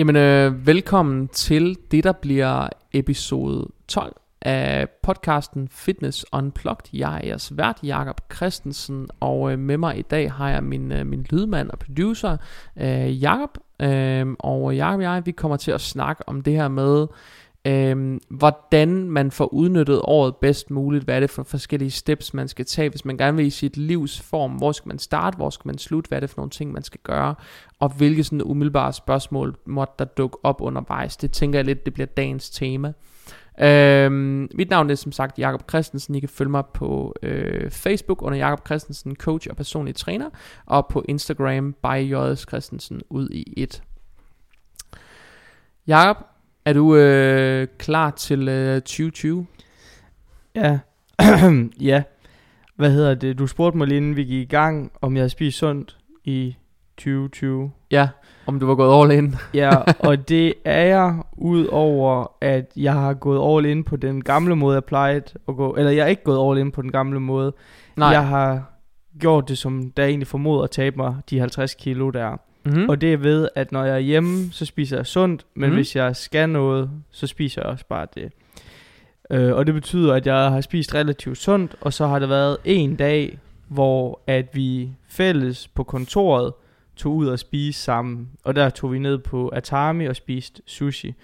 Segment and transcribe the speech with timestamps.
[0.00, 6.90] Jamen, øh, velkommen til det, der bliver episode 12 af podcasten Fitness Unplugged.
[6.92, 10.92] Jeg er jeres vært, Jakob Christensen, og øh, med mig i dag har jeg min,
[10.92, 12.36] øh, min lydmand og producer,
[12.76, 13.58] øh, Jakob.
[13.82, 17.06] Øh, og Jakob og jeg, vi kommer til at snakke om det her med,
[17.64, 22.48] Øhm, hvordan man får udnyttet året bedst muligt, hvad er det for forskellige steps, man
[22.48, 25.50] skal tage, hvis man gerne vil i sit livs form, hvor skal man starte, hvor
[25.50, 27.34] skal man slutte, hvad er det for nogle ting, man skal gøre,
[27.78, 31.16] og hvilke sådan umiddelbare spørgsmål måtte der dukke op undervejs.
[31.16, 32.92] Det tænker jeg lidt, det bliver dagens tema.
[33.60, 36.14] Øhm, mit navn er som sagt Jakob Christensen.
[36.14, 40.30] I kan følge mig på øh, Facebook under Jakob Christensen, coach og personlig træner,
[40.66, 43.82] og på Instagram by JS Christensen ud i et.
[45.86, 46.16] Jakob,
[46.70, 49.46] er du øh, klar til øh, 2020?
[50.54, 50.78] Ja.
[51.80, 52.02] ja.
[52.76, 53.38] Hvad hedder det?
[53.38, 56.56] Du spurgte mig lige inden vi gik i gang, om jeg havde spist sundt i
[56.96, 57.70] 2020.
[57.90, 58.08] Ja,
[58.46, 59.34] om du var gået all in.
[59.54, 64.56] ja, og det er jeg, udover at jeg har gået all in på den gamle
[64.56, 65.74] måde, jeg plejede at gå.
[65.74, 67.52] Eller jeg er ikke gået all in på den gamle måde.
[67.96, 68.08] Nej.
[68.08, 68.64] Jeg har
[69.18, 72.36] gjort det, som der egentlig formoder at tabe mig de 50 kilo der.
[72.64, 72.88] Mm-hmm.
[72.88, 75.76] Og det er ved, at når jeg er hjemme, så spiser jeg sundt, men Mhm.
[75.76, 78.32] hvis jeg skal noget, så spiser jeg også bare det.
[79.30, 82.56] Øh, og det betyder, at jeg har spist relativt sundt, og så har der været
[82.64, 86.52] en dag, hvor at vi fælles på kontoret
[86.96, 88.28] tog ud og spise sammen.
[88.44, 91.14] Og der tog vi ned på Atami og spiste sushi.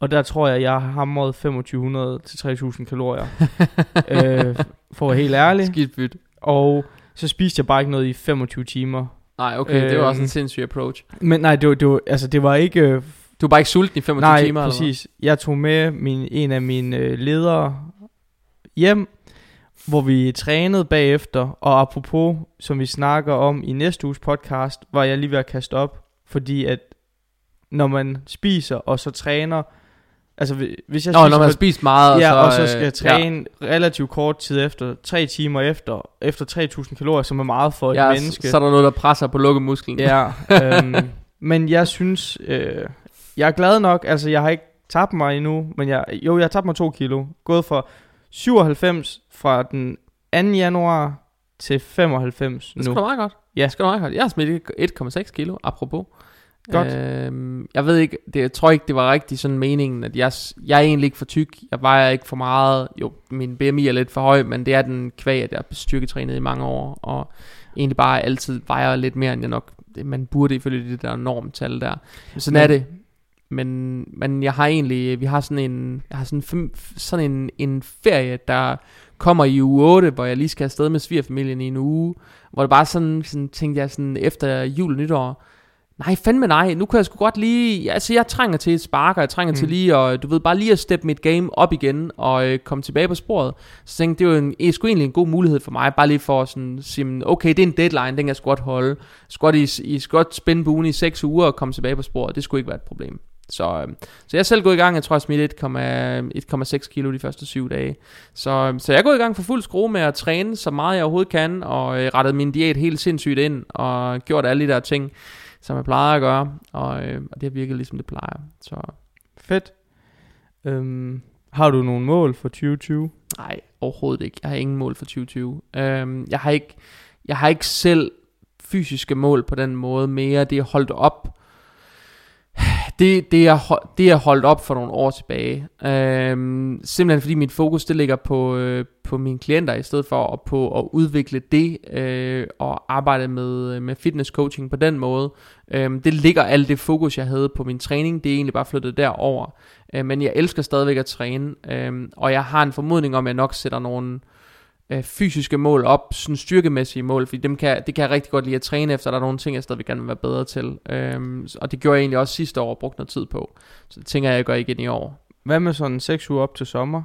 [0.00, 3.26] Og der tror jeg, jeg har hamret 2500 til 3000 kalorier.
[4.08, 4.56] øh,
[4.92, 5.66] for at være helt ærlig.
[5.66, 6.16] Skidt byt.
[6.36, 9.06] Og så spiste jeg bare ikke noget i 25 timer.
[9.40, 11.04] Nej, okay, det var også en Øhm, sindssyg approach.
[11.20, 12.80] Men nej, det var, det var, altså, det var ikke...
[12.80, 13.02] Øh,
[13.40, 15.08] Du var bare ikke sulten i 25 nej, timer, præcis.
[15.22, 17.80] Jeg tog med min, en af mine øh, ledere
[18.76, 19.08] hjem,
[19.86, 21.58] hvor vi trænede bagefter.
[21.60, 25.46] Og apropos, som vi snakker om i næste uges podcast, var jeg lige ved at
[25.46, 26.04] kaste op.
[26.26, 26.78] Fordi at
[27.70, 29.62] når man spiser og så træner...
[30.40, 31.12] Altså hvi- hvis jeg?
[31.12, 33.44] Nå, spiser når man har spist meget, ja, så, og så øh, skal jeg træne
[33.60, 33.66] ja.
[33.66, 38.06] relativt kort tid efter, tre timer efter, efter 3000 kalorier, som er meget for ja,
[38.08, 38.48] et menneske.
[38.48, 39.98] så er der noget, der presser på lukkemusklen.
[40.00, 40.26] Ja,
[40.62, 40.94] øhm,
[41.40, 42.84] men jeg synes, øh,
[43.36, 46.44] jeg er glad nok, altså jeg har ikke tabt mig endnu, men jeg, jo, jeg
[46.44, 47.24] har tabt mig to kilo.
[47.44, 47.86] Gået fra
[48.30, 49.96] 97 fra den
[50.32, 50.38] 2.
[50.38, 51.14] januar
[51.58, 53.00] til 95 Det skal nu.
[53.00, 53.36] meget godt.
[53.56, 53.62] Ja.
[53.62, 54.14] Det skal meget godt.
[54.14, 54.70] Jeg har smidt
[55.26, 56.04] 1,6 kilo, apropos.
[56.72, 56.94] Godt.
[56.94, 60.32] Øhm, jeg ved ikke, det, jeg tror ikke, det var rigtig sådan meningen, at jeg,
[60.66, 61.48] jeg er egentlig ikke for tyk.
[61.70, 62.88] Jeg vejer ikke for meget.
[63.00, 65.74] Jo, min BMI er lidt for høj, men det er den kvæg, at jeg har
[65.74, 67.30] styrketrænet i mange år, og
[67.76, 69.70] egentlig bare altid vejer lidt mere, end jeg nok,
[70.04, 71.94] man burde ifølge det der normtal der.
[72.34, 72.84] Men sådan Men- er det.
[73.52, 77.50] Men, men jeg har egentlig, vi har sådan en, jeg har sådan, fem, sådan en,
[77.58, 78.76] en ferie, der
[79.18, 82.14] kommer i uge 8, hvor jeg lige skal afsted med svigerfamilien i en uge,
[82.52, 85.44] hvor det bare sådan, sådan tænkte jeg sådan efter jul nytår,
[86.06, 89.16] nej fandme nej, nu kan jeg sgu godt lige, altså jeg trænger til et spark,
[89.16, 89.56] og jeg trænger mm.
[89.56, 92.58] til lige, og du ved, bare lige at steppe mit game op igen, og øh,
[92.58, 93.54] komme tilbage på sporet.
[93.84, 96.18] Så tænkte det var en, det sgu egentlig en god mulighed for mig, bare lige
[96.18, 98.88] for sådan, sige, okay, det er en deadline, den kan jeg sgu godt holde.
[98.88, 98.96] Jeg
[99.28, 102.02] skal godt, i, I skal godt spænde buen i 6 uger og komme tilbage på
[102.02, 103.20] sporet, det skulle ikke være et problem.
[103.50, 107.12] Så, øh, så jeg er selv gået i gang, jeg tror jeg smidt 1,6 kilo
[107.12, 107.96] de første syv dage.
[108.34, 110.70] Så, øh, så jeg er gået i gang for fuld skrue med at træne så
[110.70, 114.66] meget jeg overhovedet kan, og øh, rettet min diæt helt sindssygt ind, og gjort alle
[114.66, 115.12] de der ting,
[115.60, 118.40] som jeg plejer at gøre, og, øh, og det har virket ligesom det plejer.
[118.60, 118.80] Så
[119.36, 119.72] Fedt.
[120.64, 123.10] Øhm, har du nogle mål for 2020?
[123.38, 124.40] nej, overhovedet ikke.
[124.42, 125.60] Jeg har ingen mål for 2020.
[125.76, 126.76] Øhm, jeg, har ikke,
[127.24, 128.12] jeg har ikke selv
[128.60, 130.44] fysiske mål på den måde mere.
[130.44, 131.38] Det er holdt op.
[132.98, 135.68] Det, det, er, det er holdt op for nogle år tilbage.
[135.84, 140.32] Øhm, simpelthen fordi mit fokus det ligger på, øh, på mine klienter i stedet for
[140.32, 144.98] at, på at udvikle det øh, og arbejde med, øh, med fitness coaching på den
[144.98, 145.32] måde.
[145.74, 148.64] Øhm, det ligger alt det fokus jeg havde på min træning, det er egentlig bare
[148.64, 149.54] flyttet derover.
[149.94, 153.28] Øh, men jeg elsker stadigvæk at træne, øh, og jeg har en formodning om, at
[153.28, 154.20] jeg nok sætter nogle øh,
[155.02, 158.56] fysiske mål op, sådan styrkemæssige mål, fordi dem kan, det kan jeg rigtig godt lide
[158.56, 160.78] at træne efter, der er nogle ting, jeg stadigvæk gerne vil være bedre til.
[160.88, 163.54] Øh, og det gjorde jeg egentlig også sidste år og brugte noget tid på.
[163.88, 165.26] Så det tænker jeg, jeg gør igen i år.
[165.44, 167.02] Hvad med sådan 6 uger op til sommer?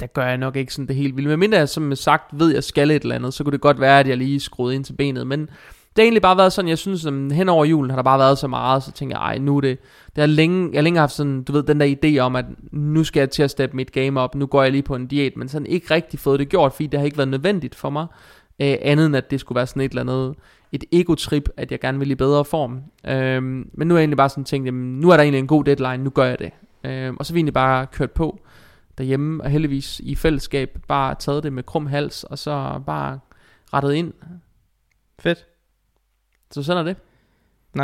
[0.00, 1.28] Der gør jeg nok ikke sådan det helt vildt.
[1.28, 3.60] Men mindre jeg som sagt ved, at jeg skal et eller andet, så kunne det
[3.60, 5.26] godt være, at jeg lige skruede ind til benet.
[5.26, 5.50] Men
[5.96, 8.18] det har egentlig bare været sådan, jeg synes, at hen over julen har der bare
[8.18, 9.78] været så meget, så tænker jeg, ej, nu er det,
[10.16, 12.44] det har længe, jeg har længe haft sådan, du ved, den der idé om, at
[12.72, 15.06] nu skal jeg til at steppe mit game op, nu går jeg lige på en
[15.06, 17.90] diæt, men sådan ikke rigtig fået det gjort, fordi det har ikke været nødvendigt for
[17.90, 18.06] mig,
[18.60, 20.34] øh, andet end at det skulle være sådan et eller andet,
[20.72, 22.82] et ego-trip, at jeg gerne vil i bedre form.
[23.06, 25.46] Øh, men nu er jeg egentlig bare sådan tænkt, jamen, nu er der egentlig en
[25.46, 26.50] god deadline, nu gør jeg det.
[26.84, 28.40] Øh, og så har vi egentlig bare kørt på
[28.98, 33.18] derhjemme, og heldigvis i fællesskab bare taget det med krum hals, og så bare
[33.72, 34.12] rettet ind.
[35.18, 35.53] Fedt.
[36.54, 36.96] Så sådan er det.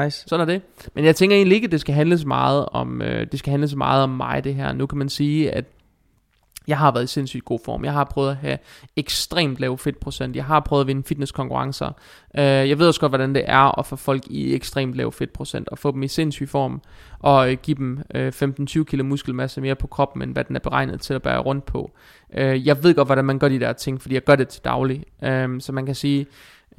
[0.04, 0.24] Nice.
[0.26, 0.62] Sådan er det.
[0.94, 3.50] Men jeg tænker egentlig ikke, at det skal handle så meget om, øh, det skal
[3.50, 4.72] handle så meget om mig, det her.
[4.72, 5.64] Nu kan man sige, at
[6.66, 7.84] jeg har været i sindssygt god form.
[7.84, 8.58] Jeg har prøvet at have
[8.96, 10.36] ekstremt lav fedtprocent.
[10.36, 11.86] Jeg har prøvet at vinde fitnesskonkurrencer.
[12.34, 15.68] Uh, jeg ved også godt, hvordan det er at få folk i ekstremt lav fedtprocent,
[15.68, 16.82] og få dem i sindssyg form,
[17.18, 20.60] og uh, give dem uh, 15-20 kilo muskelmasse mere på kroppen, end hvad den er
[20.60, 21.90] beregnet til at bære rundt på.
[22.28, 24.64] Uh, jeg ved godt, hvordan man gør de der ting, fordi jeg gør det til
[24.64, 25.04] daglig.
[25.22, 26.26] Uh, så man kan sige,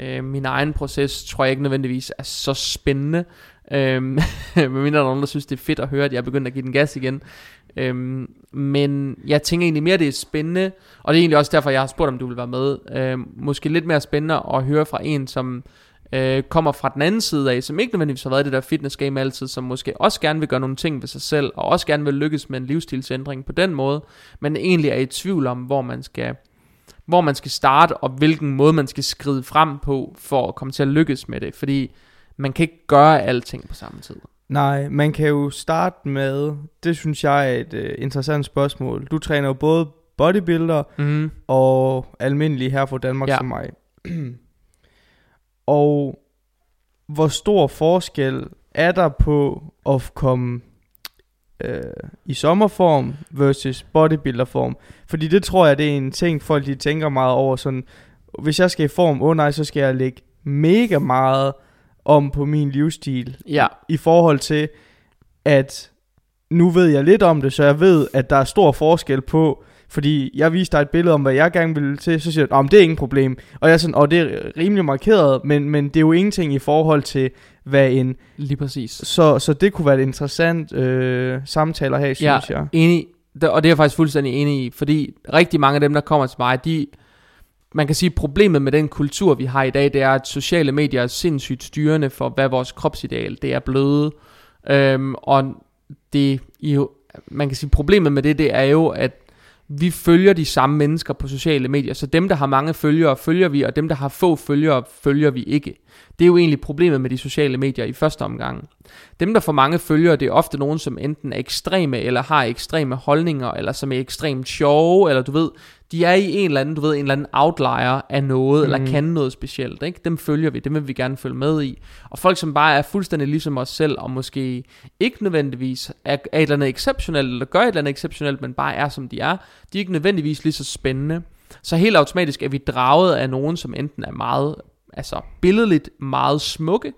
[0.02, 3.26] Øh, min egen proces tror jeg ikke nødvendigvis er så spændende.
[3.72, 4.06] Øhm,
[4.56, 6.48] mindre der er nogen, der synes, det er fedt at høre, at jeg er begyndt
[6.48, 7.24] at give den gas igen.
[7.78, 10.72] Øhm, men jeg tænker egentlig mere, det er spændende,
[11.04, 12.78] og det er egentlig også derfor, jeg har spurgt, om du vil være med.
[12.92, 15.64] Øhm, måske lidt mere spændende at høre fra en, som
[16.14, 18.62] øh, kommer fra den anden side af, som ikke nødvendigvis har været i det der
[18.62, 21.66] fitness game altid, som måske også gerne vil gøre nogle ting ved sig selv, og
[21.66, 24.04] også gerne vil lykkes med en livsstilsændring på den måde,
[24.40, 26.36] men egentlig er i tvivl om, hvor man skal
[27.12, 30.72] hvor man skal starte, og hvilken måde man skal skride frem på, for at komme
[30.72, 31.96] til at lykkes med det, fordi
[32.38, 34.16] man kan ikke gøre alting på samme tid.
[34.50, 36.52] Nej, man kan jo starte med,
[36.84, 39.08] det synes jeg er et uh, interessant spørgsmål.
[39.12, 39.88] Du træner jo både
[40.18, 41.32] bodybuilder Mm.
[41.48, 43.38] og almindelig her fra Danmark ja.
[43.38, 43.70] som mig.
[45.68, 46.20] og
[47.08, 50.62] hvor stor forskel er der på at komme
[51.66, 51.84] øh,
[52.26, 54.78] i sommerform versus bodybuilderform?
[55.08, 57.56] Fordi det tror jeg, det er en ting, folk de tænker meget over.
[57.56, 57.84] Sådan,
[58.40, 61.54] hvis jeg skal i form, åh oh nej, så skal jeg lægge mega meget
[62.06, 64.70] om på min livsstil Ja, i forhold til,
[65.46, 65.92] at
[66.50, 69.64] nu ved jeg lidt om det, så jeg ved, at der er stor forskel på,
[69.90, 72.68] fordi jeg viste dig et billede om, hvad jeg gerne ville til, så siger du,
[72.72, 73.38] det er ingen problem.
[73.62, 76.54] Og jeg er sådan, og det er rimelig markeret, men, men det er jo ingenting
[76.54, 77.32] i forhold til,
[77.64, 78.16] hvad en...
[78.38, 78.92] lige præcis.
[78.92, 82.68] Så, så det kunne være et interessant øh, samtale at have, synes jeg.
[82.72, 83.08] Enig,
[83.42, 86.28] og det er jeg faktisk fuldstændig enig i, fordi rigtig mange af dem, der kommer
[86.28, 86.88] til mig, de,
[87.74, 90.72] man kan sige, problemet med den kultur, vi har i dag, det er, at sociale
[90.72, 94.14] medier er sindssygt styrende for, hvad vores kropsideal det er blevet.
[94.70, 95.54] Øhm, og
[96.14, 96.78] det, i,
[97.28, 99.18] man kan sige, problemet med det, det er jo, at
[99.68, 103.50] vi følger de samme mennesker på sociale medier, så dem, der har mange følgere, følger
[103.50, 105.81] vi, og dem, der har få følgere, følger vi ikke.
[106.20, 108.70] Det er jo egentlig problemet med de sociale medier i første omgang.
[109.20, 112.44] Dem, der får mange følgere, det er ofte nogen, som enten er ekstreme, eller har
[112.44, 115.50] ekstreme holdninger, eller som er ekstremt sjove, eller du ved,
[115.92, 118.74] de er i en eller anden, du ved, en eller anden outlier af noget, mm.
[118.74, 120.00] eller kan noget specielt, ikke?
[120.06, 121.82] Dem følger vi, dem vil vi gerne følge med i.
[122.10, 124.64] Og folk, som bare er fuldstændig ligesom os selv, og måske
[125.00, 128.54] ikke nødvendigvis er, er et eller andet exceptionelt, eller gør et eller andet exceptionelt, men
[128.54, 129.38] bare er, som de er,
[129.74, 131.22] de er ikke nødvendigvis lige så spændende.
[131.64, 134.56] Så helt automatisk er vi draget af nogen, som enten er meget,
[134.94, 136.94] altså billedligt meget smukke,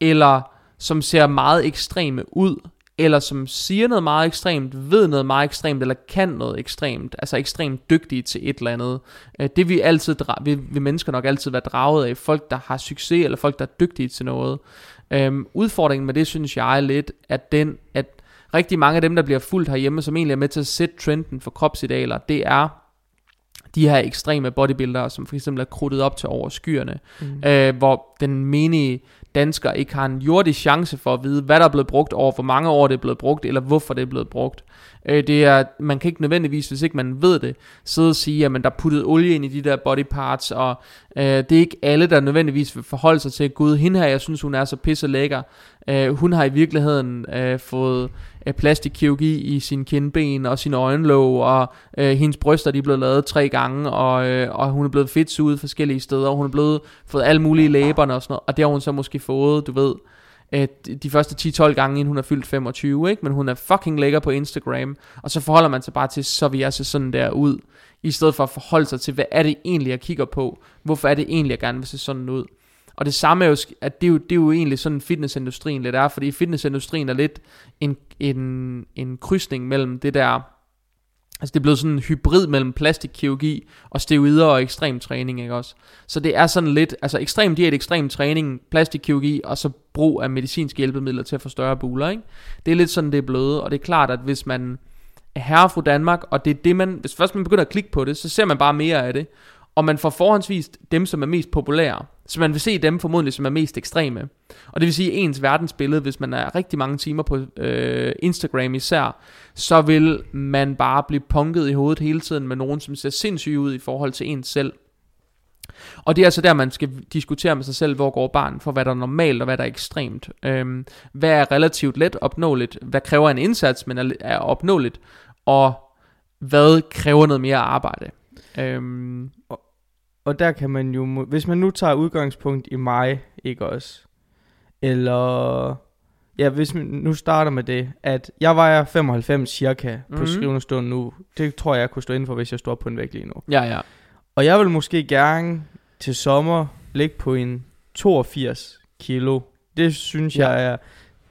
[0.00, 0.42] eller
[0.78, 2.68] som ser meget ekstreme ud,
[2.98, 7.36] eller som siger noget meget ekstremt, ved noget meget ekstremt, eller kan noget ekstremt, altså
[7.36, 9.00] ekstremt dygtige til et eller andet.
[9.40, 12.58] Øh, det vi altid, dra- vi, vi mennesker nok altid være draget af, folk der
[12.64, 14.58] har succes, eller folk der er dygtige til noget.
[15.10, 18.06] Øhm, udfordringen med det, synes jeg er lidt, at den, at
[18.54, 20.94] rigtig mange af dem, der bliver fuldt herhjemme, som egentlig er med til at sætte
[21.00, 22.81] trenden for kropsidealer, det er
[23.74, 27.48] de her ekstreme bodybuildere, som for eksempel er krudtet op til over skyerne, Mm.
[27.48, 29.00] øh, hvor den menige
[29.34, 32.32] dansker ikke har en jordisk chance for at vide, hvad der er blevet brugt over,
[32.32, 34.64] hvor mange år det er blevet brugt, eller hvorfor det er blevet brugt.
[35.08, 38.44] Øh, det er, man kan ikke nødvendigvis, hvis ikke man ved det, sidde og sige,
[38.44, 40.74] at der er puttet olie ind i de der body parts, og
[41.16, 44.20] øh, det er ikke alle, der nødvendigvis vil forholde sig til, gud, hende her, jeg
[44.20, 45.42] synes, hun er så pisse lækker.
[45.88, 48.10] Øh, hun har i virkeligheden øh, fået
[48.46, 53.00] øh, plastikkirurgi i sin kindben og sin øjenlåg, og øh, hendes bryster de er blevet
[53.00, 56.50] lavet tre gange, og, øh, og hun er blevet fedtsuget forskellige steder, og hun er
[56.50, 59.66] blevet fået alle mulige læberne og sådan noget, og det har hun så måske fået,
[59.66, 59.94] du ved,
[60.52, 63.22] øh, de- de første 10-12 gange, inden hun er fyldt 25, ikke?
[63.24, 66.48] men hun er fucking lækker på Instagram, og så forholder man sig bare til, så
[66.48, 67.58] vil jeg se sådan der ud,
[68.02, 71.08] i stedet for at forholde sig til, hvad er det egentlig, jeg kigger på, hvorfor
[71.08, 72.44] er det egentlig, jeg gerne vil se sådan ud.
[73.02, 75.82] Og det samme er jo, at det er jo, det er jo egentlig sådan fitnessindustrien
[75.82, 77.40] lidt er, fordi fitnessindustrien er lidt
[77.80, 80.40] en, en, en krydsning mellem det der,
[81.40, 85.54] altså det er blevet sådan en hybrid mellem plastikkirurgi og steroider og ekstrem træning, ikke
[85.54, 85.74] også?
[86.06, 90.30] Så det er sådan lidt, altså ekstrem diæt, ekstrem træning, plastikkirurgi og så brug af
[90.30, 92.22] medicinske hjælpemidler til at få større buler, ikke?
[92.66, 94.78] Det er lidt sådan, det er blevet, og det er klart, at hvis man
[95.34, 97.90] er herre fra Danmark, og det er det, man, hvis først man begynder at klikke
[97.90, 99.26] på det, så ser man bare mere af det,
[99.74, 102.06] og man får forhåndsvist dem, som er mest populære.
[102.32, 104.28] Så man vil se dem formodentlig, som er mest ekstreme.
[104.66, 108.12] Og det vil sige, at ens verdensbillede, hvis man er rigtig mange timer på øh,
[108.18, 109.22] Instagram især,
[109.54, 113.60] så vil man bare blive punket i hovedet hele tiden med nogen, som ser sindssyge
[113.60, 114.72] ud i forhold til ens selv.
[115.96, 118.72] Og det er altså der, man skal diskutere med sig selv, hvor går barn for,
[118.72, 120.30] hvad der er normalt og hvad der er ekstremt.
[120.44, 122.78] Øhm, hvad er relativt let opnåeligt?
[122.82, 125.00] Hvad kræver en indsats, men er, er opnåeligt?
[125.46, 125.74] Og
[126.38, 128.10] hvad kræver noget mere arbejde?
[128.58, 129.60] Øhm, Og
[130.38, 134.00] der kan man jo, hvis man nu tager udgangspunkt i mig, ikke også,
[134.82, 135.74] Eller,
[136.38, 140.26] ja, hvis man nu starter med det, at jeg vejer 95 cirka på Mhm.
[140.26, 141.12] skrivende stund nu.
[141.38, 143.26] Det tror jeg, jeg kunne stå inden for, hvis jeg står på en vægt lige
[143.26, 143.34] nu.
[143.50, 143.80] Ja, ja.
[144.36, 145.62] Og jeg vil måske gerne
[146.00, 147.64] til sommer ligge på en
[147.94, 149.40] 82 kilo.
[149.76, 150.48] Det synes Ja.
[150.48, 150.76] jeg er...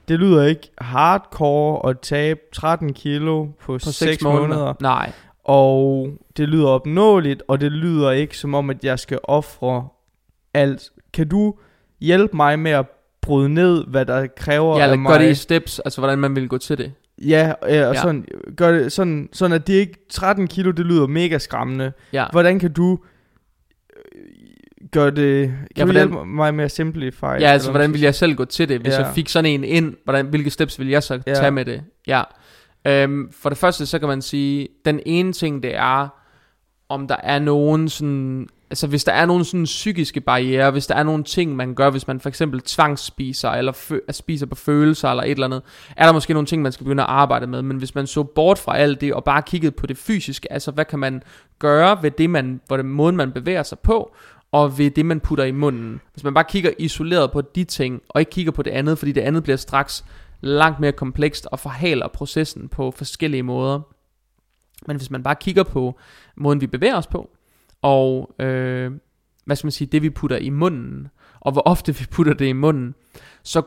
[0.08, 4.40] Det lyder ikke hardcore at tabe 13 kilo på, På 6, 6 måneder.
[4.40, 4.58] måneder.
[4.58, 4.74] måneder.
[4.80, 5.12] Nej.
[5.44, 9.88] Og det lyder opnåeligt, og det lyder ikke som om, at jeg skal ofre
[10.54, 10.90] alt.
[11.12, 11.54] Kan du
[12.00, 12.86] hjælpe mig med at
[13.22, 15.12] bryde ned, hvad der kræver Ja, af mig?
[15.12, 16.92] gør det i steps, altså hvordan man vil gå til det.
[17.18, 18.00] Ja, øh, og Ja.
[18.02, 21.92] sådan, gør det, sådan, sådan at det ikke 13 kilo, det lyder mega skræmmende.
[22.12, 22.26] Ja.
[22.32, 22.98] Hvordan kan du
[23.96, 25.48] øh, gøre det...
[25.48, 27.22] Kan Ja, ja, du hvordan- hjælpe mig med at simplify?
[27.24, 29.04] Ja, altså hvordan vil jeg selv gå til det, hvis Ja.
[29.04, 31.34] jeg fik sådan en ind, hvordan, hvilke steps vil jeg så Ja.
[31.34, 31.82] tage med det?
[32.06, 32.22] Ja.
[32.84, 36.08] Øhm, for det første, så kan man sige, den ene ting, det er,
[36.88, 40.94] om der er nogen sådan, altså hvis der er nogen sådan psykiske barriere, hvis der
[40.94, 44.54] er nogle ting, man gør, hvis man for eksempel tvangsspiser, eller fø- altså, spiser på
[44.54, 45.62] følelser, eller et eller andet,
[45.96, 48.22] er der måske nogle ting, man skal begynde at arbejde med, men hvis man så
[48.22, 51.22] bort fra alt det, og bare kiggede på det fysiske, altså hvad kan man
[51.58, 54.14] gøre ved det, man, hvor det måden, man bevæger sig på,
[54.52, 56.00] og ved det, man putter i munden.
[56.12, 59.12] Hvis man bare kigger isoleret på de ting, og ikke kigger på det andet, fordi
[59.12, 60.04] det andet bliver straks
[60.42, 63.80] langt mere komplekst og forhaler processen på forskellige måder.
[64.86, 65.98] Men hvis man bare kigger på
[66.36, 67.30] måden, vi bevæger os på,
[67.82, 68.92] og øh,
[69.44, 71.08] hvad skal man sige, det vi putter i munden,
[71.40, 72.94] og hvor ofte vi putter det i munden,
[73.42, 73.62] så,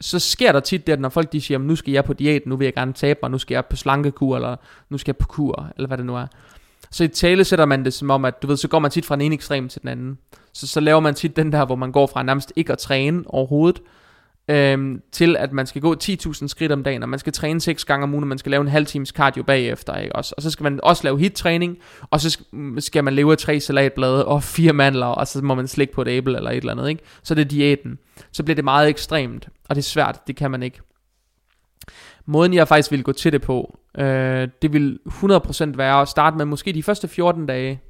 [0.00, 2.46] så sker der tit det, at når folk de siger, nu skal jeg på diæt,
[2.46, 4.56] nu vil jeg gerne tabe mig, nu skal jeg på slankekur, eller
[4.88, 6.26] nu skal jeg på kur, eller hvad det nu er.
[6.90, 9.06] Så i tale sætter man det som om, at du ved, så går man tit
[9.06, 10.18] fra den ene ekstrem til den anden.
[10.52, 13.24] Så, så laver man tit den der, hvor man går fra nærmest ikke at træne
[13.26, 13.82] overhovedet,
[14.50, 17.84] øhm, til at man skal gå 10.000 skridt om dagen, og man skal træne 6
[17.84, 20.34] gange om ugen, og man skal lave en halv times cardio bagefter, ikke også?
[20.36, 21.78] Og så skal man også lave hit-træning,
[22.10, 22.38] og så
[22.78, 26.02] skal man leve af tre salatblade og fire mandler, og så må man slikke på
[26.02, 27.02] et æble eller et eller andet, ikke?
[27.22, 27.98] Så det er diæten.
[28.32, 30.80] Så bliver det meget ekstremt, og det er svært, det kan man ikke.
[32.26, 36.36] Måden jeg faktisk ville gå til det på, øh, det vil 100% være at starte
[36.36, 37.80] med måske de første 14 dage,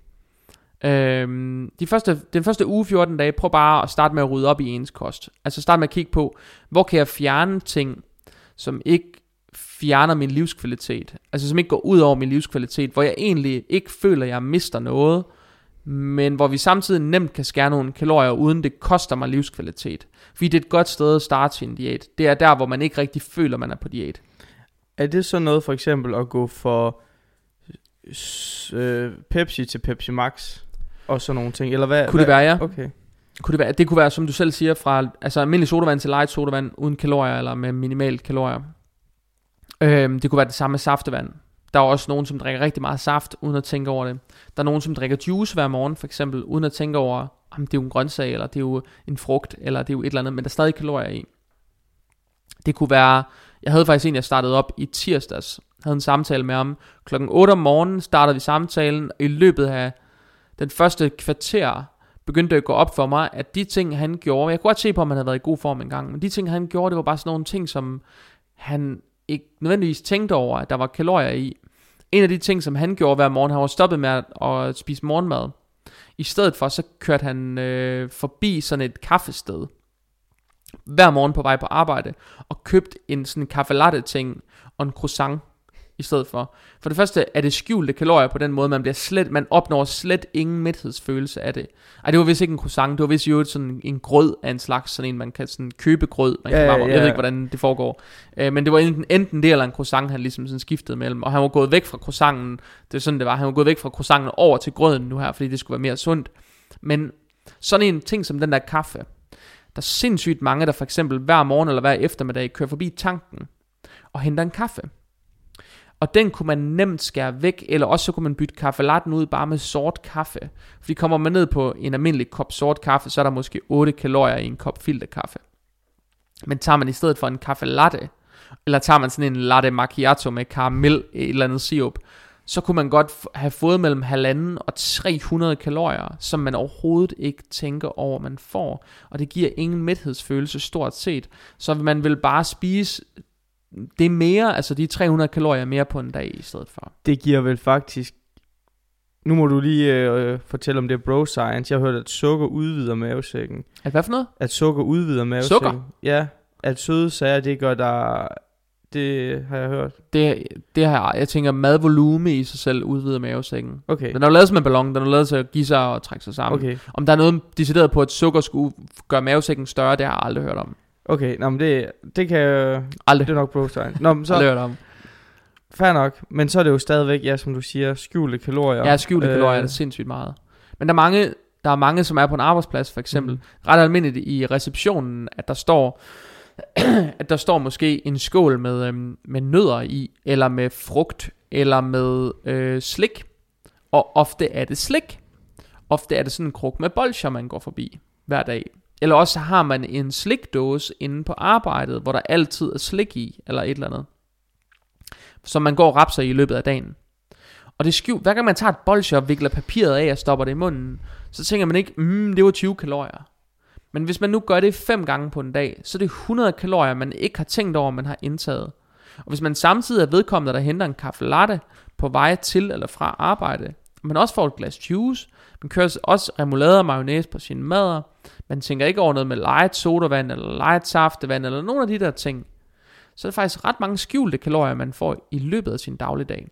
[0.85, 4.49] Øhm, de første, den første uge 14 dage, prøv bare at starte med at rydde
[4.49, 5.31] op i ens kost.
[5.45, 6.37] Altså start med at kigge på,
[6.69, 8.05] hvor kan jeg fjerne ting,
[8.57, 9.13] som ikke
[9.55, 11.15] fjerner min livskvalitet.
[11.33, 14.43] Altså som ikke går ud over min livskvalitet, hvor jeg egentlig ikke føler, at jeg
[14.43, 15.25] mister noget,
[15.85, 20.07] men hvor vi samtidig nemt kan skære nogle kalorier, uden det koster mig livskvalitet.
[20.35, 22.09] Fordi det er et godt sted at starte sin diæt.
[22.19, 24.23] Det er der, hvor man ikke rigtig føler, man er på diæt.
[24.97, 27.01] Er det så noget for eksempel at gå for
[28.73, 30.61] øh, Pepsi til Pepsi Max?
[31.11, 31.75] Og sådan nogle ting?
[31.75, 32.09] Eller hvad?
[32.09, 32.37] Kunne det hvad?
[32.37, 32.59] være, ja?
[32.61, 32.91] Okay.
[33.43, 36.11] Kunne det, være, det kunne være, som du selv siger, fra altså almindelig sodavand til
[36.11, 38.61] light sodavand uden kalorier eller med minimalt kalorier.
[39.81, 41.29] Øhm, det kunne være det samme med saftevand.
[41.75, 44.19] Der er også nogen, som drikker rigtig meget saft, uden at tænke over det.
[44.57, 47.67] Der er nogen, som drikker juice hver morgen, for eksempel, uden at tænke over, om
[47.67, 50.03] det er jo en grøntsag, eller det er jo en frugt, eller det er jo
[50.03, 51.25] et eller andet, men der er stadig kalorier i.
[52.67, 53.23] Det kunne være,
[53.63, 56.77] jeg havde faktisk en, jeg startede op i tirsdags, havde en samtale med ham.
[57.05, 59.93] Klokken 8 om morgenen startede vi samtalen, og i løbet af
[60.61, 61.85] den første kvarter,
[62.27, 64.93] begyndte at gå op for mig, at de ting, han gjorde, jeg kunne godt se
[64.93, 66.97] på, om han havde været i god form engang, men de ting, han gjorde, det
[66.97, 68.03] var bare sådan nogle ting, som
[68.55, 71.57] han ikke nødvendigvis tænkte over, at der var kalorier i.
[72.13, 74.79] En af de ting, som han gjorde hver morgen, han var stoppet med at, at
[74.79, 75.49] spise morgenmad.
[76.19, 79.67] I stedet for, så kørte han øh, forbi sådan et kaffested,
[80.85, 82.15] hver morgen på vej på arbejde,
[82.49, 84.43] og købte en sådan kaffe latte ting
[84.79, 85.41] og en croissant
[86.01, 86.55] i stedet for.
[86.81, 89.85] For det første er det skjulte kalorier på den måde, man bliver slet, man opnår
[89.85, 91.67] slet ingen mæthedsfølelse af det.
[92.05, 94.51] Ej, det var vist ikke en croissant, det var vist jo sådan en grød af
[94.51, 96.81] en slags, sådan en, man kan sådan købe grød, man Ja, kan ja, op.
[96.81, 96.99] Jeg ja.
[96.99, 98.03] ved ikke, hvordan det foregår.
[98.37, 101.23] Øh, men det var enten, enten det eller en croissant, han ligesom sådan skiftede mellem.
[101.23, 102.61] Og han var gået væk fra croissanten,
[102.93, 105.19] det er sådan det var, han var gået væk fra croissanten over til grøden nu
[105.19, 106.31] her, fordi det skulle være mere sundt.
[106.81, 107.13] Men
[107.61, 108.99] sådan en ting som den der kaffe,
[109.77, 113.49] der er sindssygt mange, der for eksempel hver morgen eller hver eftermiddag kører forbi tanken
[114.13, 114.83] og henter en kaffe.
[116.01, 119.27] Og den kunne man nemt skære væk, eller også så kunne man bytte kaffelatten ud
[119.27, 120.51] bare med sort kaffe.
[120.81, 123.93] Fordi kommer man ned på en almindelig kop sort kaffe, så er der måske 8
[123.93, 125.39] kalorier i en kop filterkaffe.
[126.47, 128.09] Men tager man i stedet for en kaffe latte,
[128.67, 131.99] eller tager man sådan en latte macchiato med karamel, et eller andet sirup,
[132.47, 137.43] så kunne man godt have fået mellem halvanden og 300 kalorier, som man overhovedet ikke
[137.51, 138.85] tænker over, man får.
[139.11, 141.29] Og det giver ingen mæthedsfølelse stort set.
[141.59, 143.03] Så man vil bare spise
[143.99, 146.93] det er mere, altså de 300 kalorier mere på en dag i stedet for.
[147.07, 148.15] Det giver vel faktisk...
[149.25, 151.73] Nu må du lige øh, fortælle om det bro science.
[151.73, 153.65] Jeg har hørt, at sukker udvider mavesækken.
[153.85, 154.27] At hvad for noget?
[154.41, 155.69] At sukker udvider mavesækken.
[155.69, 155.81] Sukker?
[156.03, 156.27] Ja.
[156.63, 158.29] At søde sager, det gør der...
[158.93, 159.93] Det har jeg hørt.
[160.13, 163.83] Det, det har jeg tænker, madvolume i sig selv udvider mavesækken.
[163.89, 164.13] Okay.
[164.13, 166.03] Den er jo lavet som en ballon, den er lavet til at give sig og
[166.03, 166.61] trække sig sammen.
[166.61, 166.79] Okay.
[166.95, 168.75] Om der er noget decideret på, at sukker skulle
[169.09, 170.77] gøre mavesækken større, det har jeg aldrig hørt om.
[171.11, 172.39] Okay, nå, men det, det kan.
[173.07, 173.27] Aldrig.
[173.27, 173.97] Det er nok brostein.
[174.01, 174.77] Nå, men Så hørt om.
[175.75, 176.21] Fair nok.
[176.29, 178.85] Men så er det jo stadigvæk, ja, som du siger, skjulte kalorier.
[178.85, 180.35] Ja, skjulte Øh, kalorier er det sindssygt meget.
[180.79, 183.35] Men der er mange, der er mange, som er på en arbejdsplads, for eksempel.
[183.35, 183.41] Mm.
[183.69, 186.01] Ret almindeligt i receptionen, at der står,
[187.21, 191.81] at der står måske en skål med, øhm, med nødder i, eller med frugt, eller
[191.81, 193.25] med øh, slik.
[193.93, 195.21] Og ofte er det slik.
[195.91, 198.71] Ofte er det sådan en kruk med bolcher, man går forbi hver dag.
[199.01, 203.41] Eller også har man en slikdåse inde på arbejdet, hvor der altid er slik i,
[203.47, 204.07] eller et eller andet.
[205.45, 206.97] Som man går og rapser i løbet af dagen.
[207.79, 208.23] Og det er skjult.
[208.23, 211.01] Hver gang man tager et bolsje og vikler papiret af og stopper det i munden,
[211.31, 213.31] så tænker man ikke, mm, det var 20 kalorier.
[213.93, 216.53] Men hvis man nu gør det fem gange på en dag, så er det 100
[216.53, 218.73] kalorier, man ikke har tænkt over, man har indtaget.
[219.17, 221.61] Og hvis man samtidig er vedkommende, der henter en kaffe latte
[221.97, 225.29] på vej til eller fra arbejde, man også får et glas juice,
[225.63, 228.03] man kører også remoulade og mayonnaise på sine mader,
[228.49, 231.99] man tænker ikke over noget med light sodavand eller light saftevand eller nogle af de
[231.99, 232.47] der ting,
[233.15, 236.49] så er det faktisk ret mange skjulte kalorier, man får i løbet af sin dagligdag.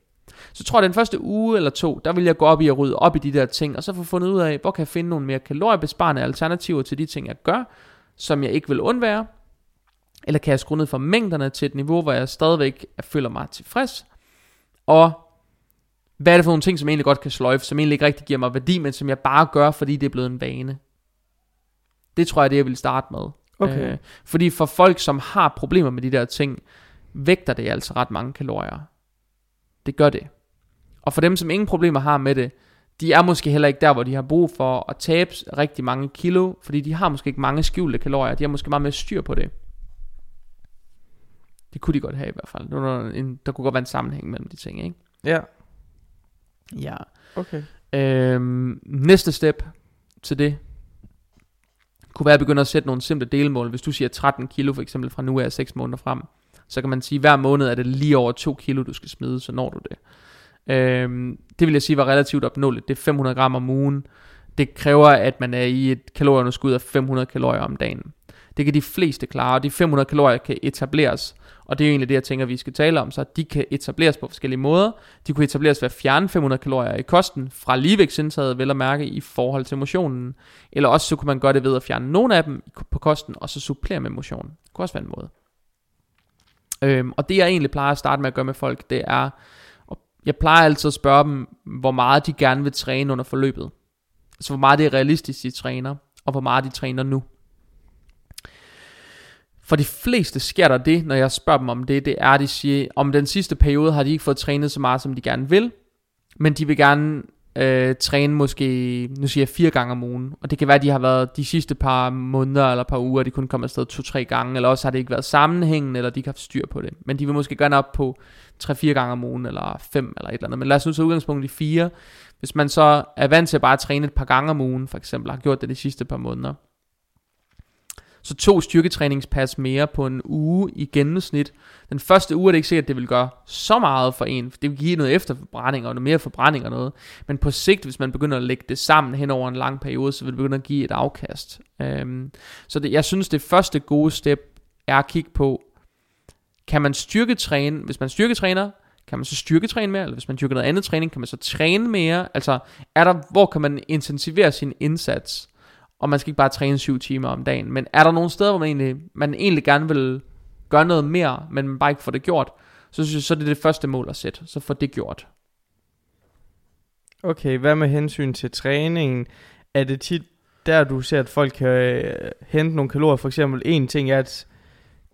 [0.53, 2.79] Så tror jeg, den første uge eller to, der vil jeg gå op i at
[2.79, 4.89] rydde op i de der ting, og så få fundet ud af, hvor kan jeg
[4.89, 7.65] finde nogle mere kaloriebesparende alternativer til de ting, jeg gør,
[8.17, 9.27] som jeg ikke vil undvære,
[10.25, 13.51] eller kan jeg skrue ned for mængderne til et niveau, hvor jeg stadigvæk føler mig
[13.51, 14.07] tilfreds,
[14.87, 15.13] og
[16.17, 18.07] hvad er det for nogle ting, som jeg egentlig godt kan sløjfe, som egentlig ikke
[18.07, 20.79] rigtig giver mig værdi, men som jeg bare gør, fordi det er blevet en vane.
[22.19, 23.21] Det tror jeg er det, jeg vil starte med.
[23.59, 23.93] Okay.
[23.93, 26.63] Øh, fordi for folk, som har problemer med de der ting,
[27.13, 28.79] vægter det altså ret mange kalorier.
[29.87, 30.27] Det gør det.
[31.03, 32.51] Og for dem, som ingen problemer har med det,
[33.01, 36.09] de er måske heller ikke der, hvor de har brug for at tabe rigtig mange
[36.09, 38.35] kilo, fordi de har måske ikke mange skjulte kalorier.
[38.35, 39.51] De har måske meget mere styr på det.
[41.73, 42.69] Det kunne de godt have i hvert fald.
[42.69, 44.97] Der, en, der kunne godt være en sammenhæng mellem de ting, ikke?
[45.25, 45.41] Ja,
[46.81, 46.97] Ja.
[47.37, 47.63] okay.
[47.93, 49.63] Øhm, næste step
[50.23, 50.59] til det
[52.19, 53.69] kunne være at begynde at sætte nogle simple delmål.
[53.69, 56.23] Hvis du siger 13 kilo for eksempel fra nu af 6 måneder frem,
[56.69, 59.09] så kan man sige, at hver måned er det lige over 2 kilo, du skal
[59.09, 59.99] smide, så når du det.
[60.75, 62.89] Øhm, det vil jeg sige var relativt opnåeligt.
[62.89, 64.07] Det er 500 gram om ugen.
[64.59, 68.03] Det kræver, at man er i et kalorieunderskud af 500 kalorier om dagen.
[68.57, 71.35] Det kan de fleste klare, og de 500 kalorier kan etableres.
[71.69, 73.11] Og det er jo egentlig det, jeg tænker, vi skal tale om.
[73.11, 74.93] Så de kan etableres på forskellige måder.
[75.27, 79.07] De kunne etableres ved at fjerne 500 kalorier i kosten fra ligevægtsindtaget, vel at mærke
[79.07, 80.35] i forhold til motionen.
[80.73, 83.35] Eller også så kunne man gøre det ved at fjerne nogle af dem på kosten,
[83.39, 84.43] og så supplere med motion.
[84.43, 85.29] Det kunne også være en måde.
[86.83, 89.31] Øhm, og det jeg egentlig plejer at starte med at gøre med folk, det er,
[90.27, 91.49] jeg plejer altid at spørge dem,
[91.81, 93.71] hvor meget de gerne vil træne under forløbet.
[94.39, 97.23] Altså hvor meget det er realistisk, de træner, og hvor meget de træner nu.
[99.69, 102.41] For de fleste sker der det, når jeg spørger dem om det, det er, at
[102.41, 105.21] de siger, om den sidste periode har de ikke fået trænet så meget, som de
[105.21, 105.73] gerne vil,
[106.37, 107.23] men de vil gerne
[107.57, 110.83] øh, træne måske, nu siger jeg fire gange om ugen, og det kan være, at
[110.83, 114.25] de har været de sidste par måneder eller par uger, de kun kommer afsted to-tre
[114.25, 116.81] gange, eller også har det ikke været sammenhængende, eller de ikke har haft styr på
[116.81, 116.91] det.
[117.07, 118.17] Men de vil måske gerne op på
[118.65, 120.59] 3-4 gange om ugen, eller fem eller et eller andet.
[120.59, 121.91] Men lad os nu tage udgangspunkt i fire,
[122.39, 124.99] Hvis man så er vant til at bare træne et par gange om ugen, for
[124.99, 126.55] eksempel, har gjort det de sidste par måneder,
[128.23, 131.53] så to styrketræningspas mere på en uge i gennemsnit.
[131.91, 134.53] Den første uge er det ikke sikkert, at det vil gøre så meget for en.
[134.63, 136.93] Det vil give noget efterforbrænding og noget mere forbrænding og noget.
[137.27, 140.13] Men på sigt, hvis man begynder at lægge det sammen hen over en lang periode,
[140.13, 141.61] så vil det begynde at give et afkast.
[141.83, 142.33] Øhm,
[142.69, 144.41] så det, jeg synes, det første gode step
[144.87, 145.63] er at kigge på,
[146.67, 148.71] kan man styrketræne, hvis man styrketræner,
[149.07, 151.37] kan man så styrketræne mere, eller hvis man dyrker noget andet træning, kan man så
[151.37, 152.29] træne mere?
[152.35, 152.59] Altså,
[152.95, 155.49] er der, hvor kan man intensivere sin indsats?
[155.99, 157.73] Og man skal ikke bare træne 7 timer om dagen.
[157.73, 160.21] Men er der nogle steder, hvor man egentlig, man egentlig gerne vil
[160.69, 162.51] gøre noget mere, men man bare ikke får det gjort,
[162.91, 164.41] så synes jeg, så er det det første mål at sætte.
[164.47, 165.27] Så få det gjort.
[167.23, 169.27] Okay, hvad med hensyn til træningen?
[169.75, 170.23] Er det tit
[170.67, 173.17] der, du ser, at folk kan øh, hente nogle kalorier?
[173.17, 174.47] For eksempel, en ting er, at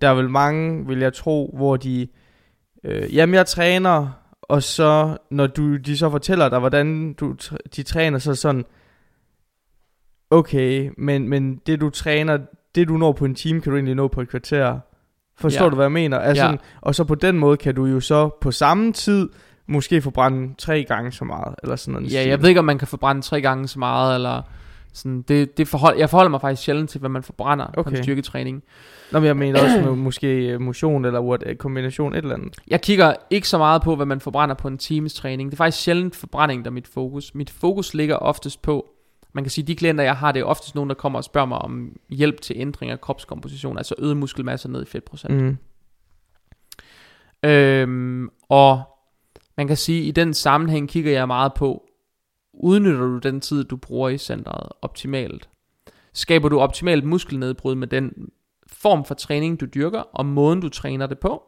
[0.00, 2.08] der er vel mange, vil jeg tro, hvor de...
[2.84, 4.08] Øh, jamen, jeg træner,
[4.42, 7.36] og så, når du, de så fortæller dig, hvordan du,
[7.76, 8.64] de træner, så sådan...
[10.34, 12.38] Okay, men, men det du træner,
[12.74, 14.78] det du når på en time, kan du egentlig nå på et kvarter.
[15.38, 15.70] Forstår Ja.
[15.70, 16.18] du, hvad jeg mener?
[16.18, 16.56] Altså, Ja.
[16.80, 19.28] Og så på den måde kan du jo så på samme tid
[19.66, 22.12] måske forbrænde tre gange så meget, eller sådan noget.
[22.12, 24.42] Ja, jeg ved ikke, om man kan forbrænde tre gange så meget, eller
[24.92, 27.82] sådan, det, det forhold, jeg forholder mig faktisk sjældent til, hvad man forbrænder okay.
[27.82, 28.62] på en styrketræning.
[29.12, 32.34] Nå, men jeg mener også med, måske øh, motion eller what, øh, kombination et eller
[32.34, 32.56] andet.
[32.68, 35.50] Jeg kigger ikke så meget på, hvad man forbrænder på en times træning.
[35.50, 37.34] Det er faktisk sjældent forbrænding, der er mit fokus.
[37.34, 38.86] Mit fokus ligger oftest på,
[39.34, 41.46] man kan sige, de klienter, jeg har, det er oftest nogen, der kommer og spørger
[41.46, 45.34] mig om hjælp til ændring af kropskomposition, altså øget muskelmasse ned i fedtprocent.
[45.34, 45.56] Mm.
[47.48, 48.82] Øhm, og
[49.56, 51.84] man kan sige, at i den sammenhæng kigger jeg meget på,
[52.52, 55.48] udnytter du den tid, du bruger i centret optimalt?
[56.12, 58.28] Skaber du optimalt muskelnedbrud med den
[58.66, 61.42] form for træning, du dyrker, og måden, du træner det på?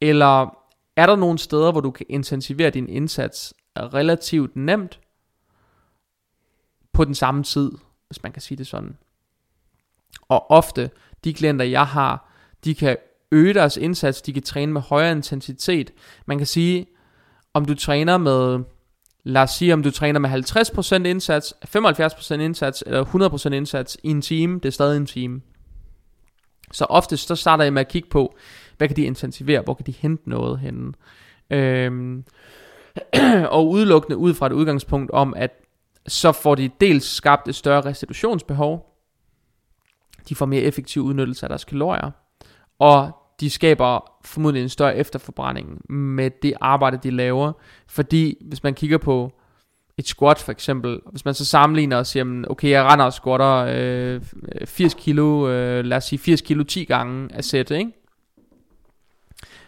[0.00, 0.56] Eller
[0.96, 4.99] er der nogle steder, hvor du kan intensivere din indsats relativt nemt
[7.00, 7.72] på den samme tid,
[8.08, 8.96] hvis man kan sige det sådan?
[10.28, 10.90] Og ofte,
[11.24, 12.32] de klienter, jeg har,
[12.64, 12.96] de kan
[13.32, 15.90] øge deres indsats, de kan træne med højere intensitet.
[16.26, 16.86] Man kan sige,
[17.54, 18.58] om du træner med,
[19.24, 23.04] lad os sige, om du træner med 50% indsats, 75% indsats, eller
[23.48, 25.40] 100% indsats i en time, det er stadig en time.
[26.72, 28.36] Så oftest så starter jeg med at kigge på,
[28.78, 30.92] hvad kan de intensivere, hvor kan de hente noget henne.
[31.50, 32.24] Øhm,
[33.56, 35.50] og udelukkende ud fra et udgangspunkt om, at
[36.06, 38.86] så får de dels skabt et større restitutionsbehov,
[40.28, 42.10] de får mere effektiv udnyttelse af deres kalorier,
[42.78, 47.52] og de skaber formodentlig en større efterforbrænding med det arbejde, de laver.
[47.86, 49.32] Fordi hvis man kigger på
[49.98, 53.66] et squat for eksempel, hvis man så sammenligner og siger, okay, jeg render og squatter
[53.68, 54.22] øh,
[54.64, 57.92] 80 kilo, øh, lad os sige 80 kilo 10 gange af sæt, ikke?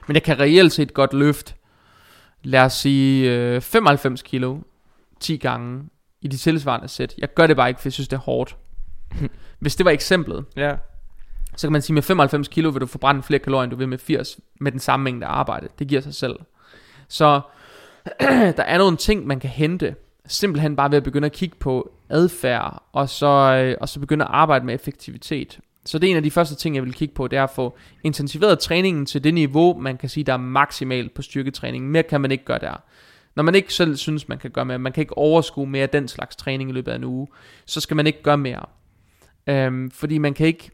[0.06, 1.54] Men jeg kan reelt set godt løfte,
[2.42, 4.58] lad os sige øh, 95 kilo
[5.20, 5.82] 10 gange
[6.22, 7.14] i de tilsvarende sæt.
[7.18, 8.56] Jeg gør det bare ikke, for jeg synes, det er hårdt.
[9.58, 10.74] Hvis det var eksemplet, Ja.
[11.56, 13.88] så kan man sige, med 95 kilo vil du forbrænde flere kalorier, end du vil
[13.88, 15.68] med 80, med den samme mængde arbejde.
[15.78, 16.36] Det giver sig selv.
[17.08, 17.40] Så
[18.56, 19.94] der er nogle ting, man kan hente,
[20.26, 24.24] simpelthen bare ved at begynde at kigge på adfærd, og så, øh, og så begynde
[24.24, 25.58] at arbejde med effektivitet.
[25.84, 27.50] Så det er en af de første ting, jeg vil kigge på, det er at
[27.50, 31.90] få intensiveret træningen til det niveau, man kan sige, der er maksimalt på styrketræning.
[31.90, 32.82] Mere kan man ikke gøre der.
[33.36, 36.08] Når man ikke selv synes, man kan gøre mere, man kan ikke overskue mere den
[36.08, 37.28] slags træning i løbet af en uge,
[37.66, 38.64] så skal man ikke gøre mere.
[39.46, 40.70] Øhm, fordi man kan ikke,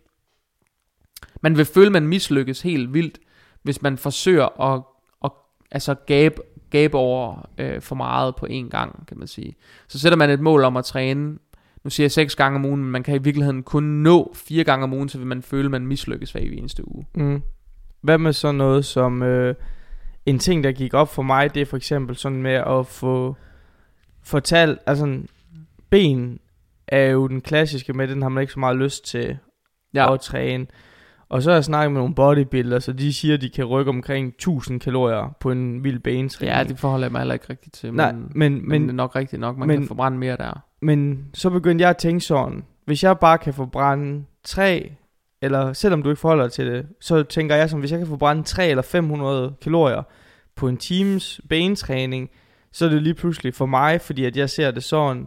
[1.41, 3.19] man vil føle, man mislykkes helt vildt,
[3.63, 4.83] hvis man forsøger at,
[5.25, 5.31] at
[5.71, 9.55] altså gabe, gabe over øh, for meget på én gang, kan man sige.
[9.89, 11.39] Så sætter man et mål om at træne,
[11.85, 14.65] nu siger jeg seks gange om ugen, men man kan i virkeligheden kun nå fire
[14.65, 17.07] gange om ugen, så vil man føle, man mislykkes hver eneste uge.
[17.15, 17.43] Mm.
[18.01, 19.55] Hvad med sådan noget som øh,
[20.29, 23.37] en ting der gik op for mig Det er for eksempel sådan med at få
[24.23, 25.21] Fortalt Altså
[25.91, 26.39] ben
[26.89, 29.39] er jo den klassiske med Den har man ikke så meget lyst til
[29.95, 30.67] Ja, at træne.
[31.29, 34.29] Og så har jeg snakket med nogle bodybuilders Så de siger de kan rykke omkring
[34.29, 36.57] 1000 kalorier På en vild benetræning.
[36.57, 38.89] Ja det forholder jeg mig heller ikke rigtigt til, Nej, men, men, men, men, det
[38.89, 40.65] er nok rigtigt nok, man men- kan forbrænde mere der.
[40.83, 44.93] Men så begyndte jeg at tænke sådan, hvis jeg bare kan forbrænde 3,
[45.43, 48.09] eller selvom du ikke forholder dig til det, så tænker jeg som, hvis jeg kan
[48.09, 50.03] forbrænde 3 eller 500 kalorier
[50.57, 52.31] på en times benetræning,
[52.73, 55.27] så er det lige pludselig for mig, fordi at jeg ser det sådan,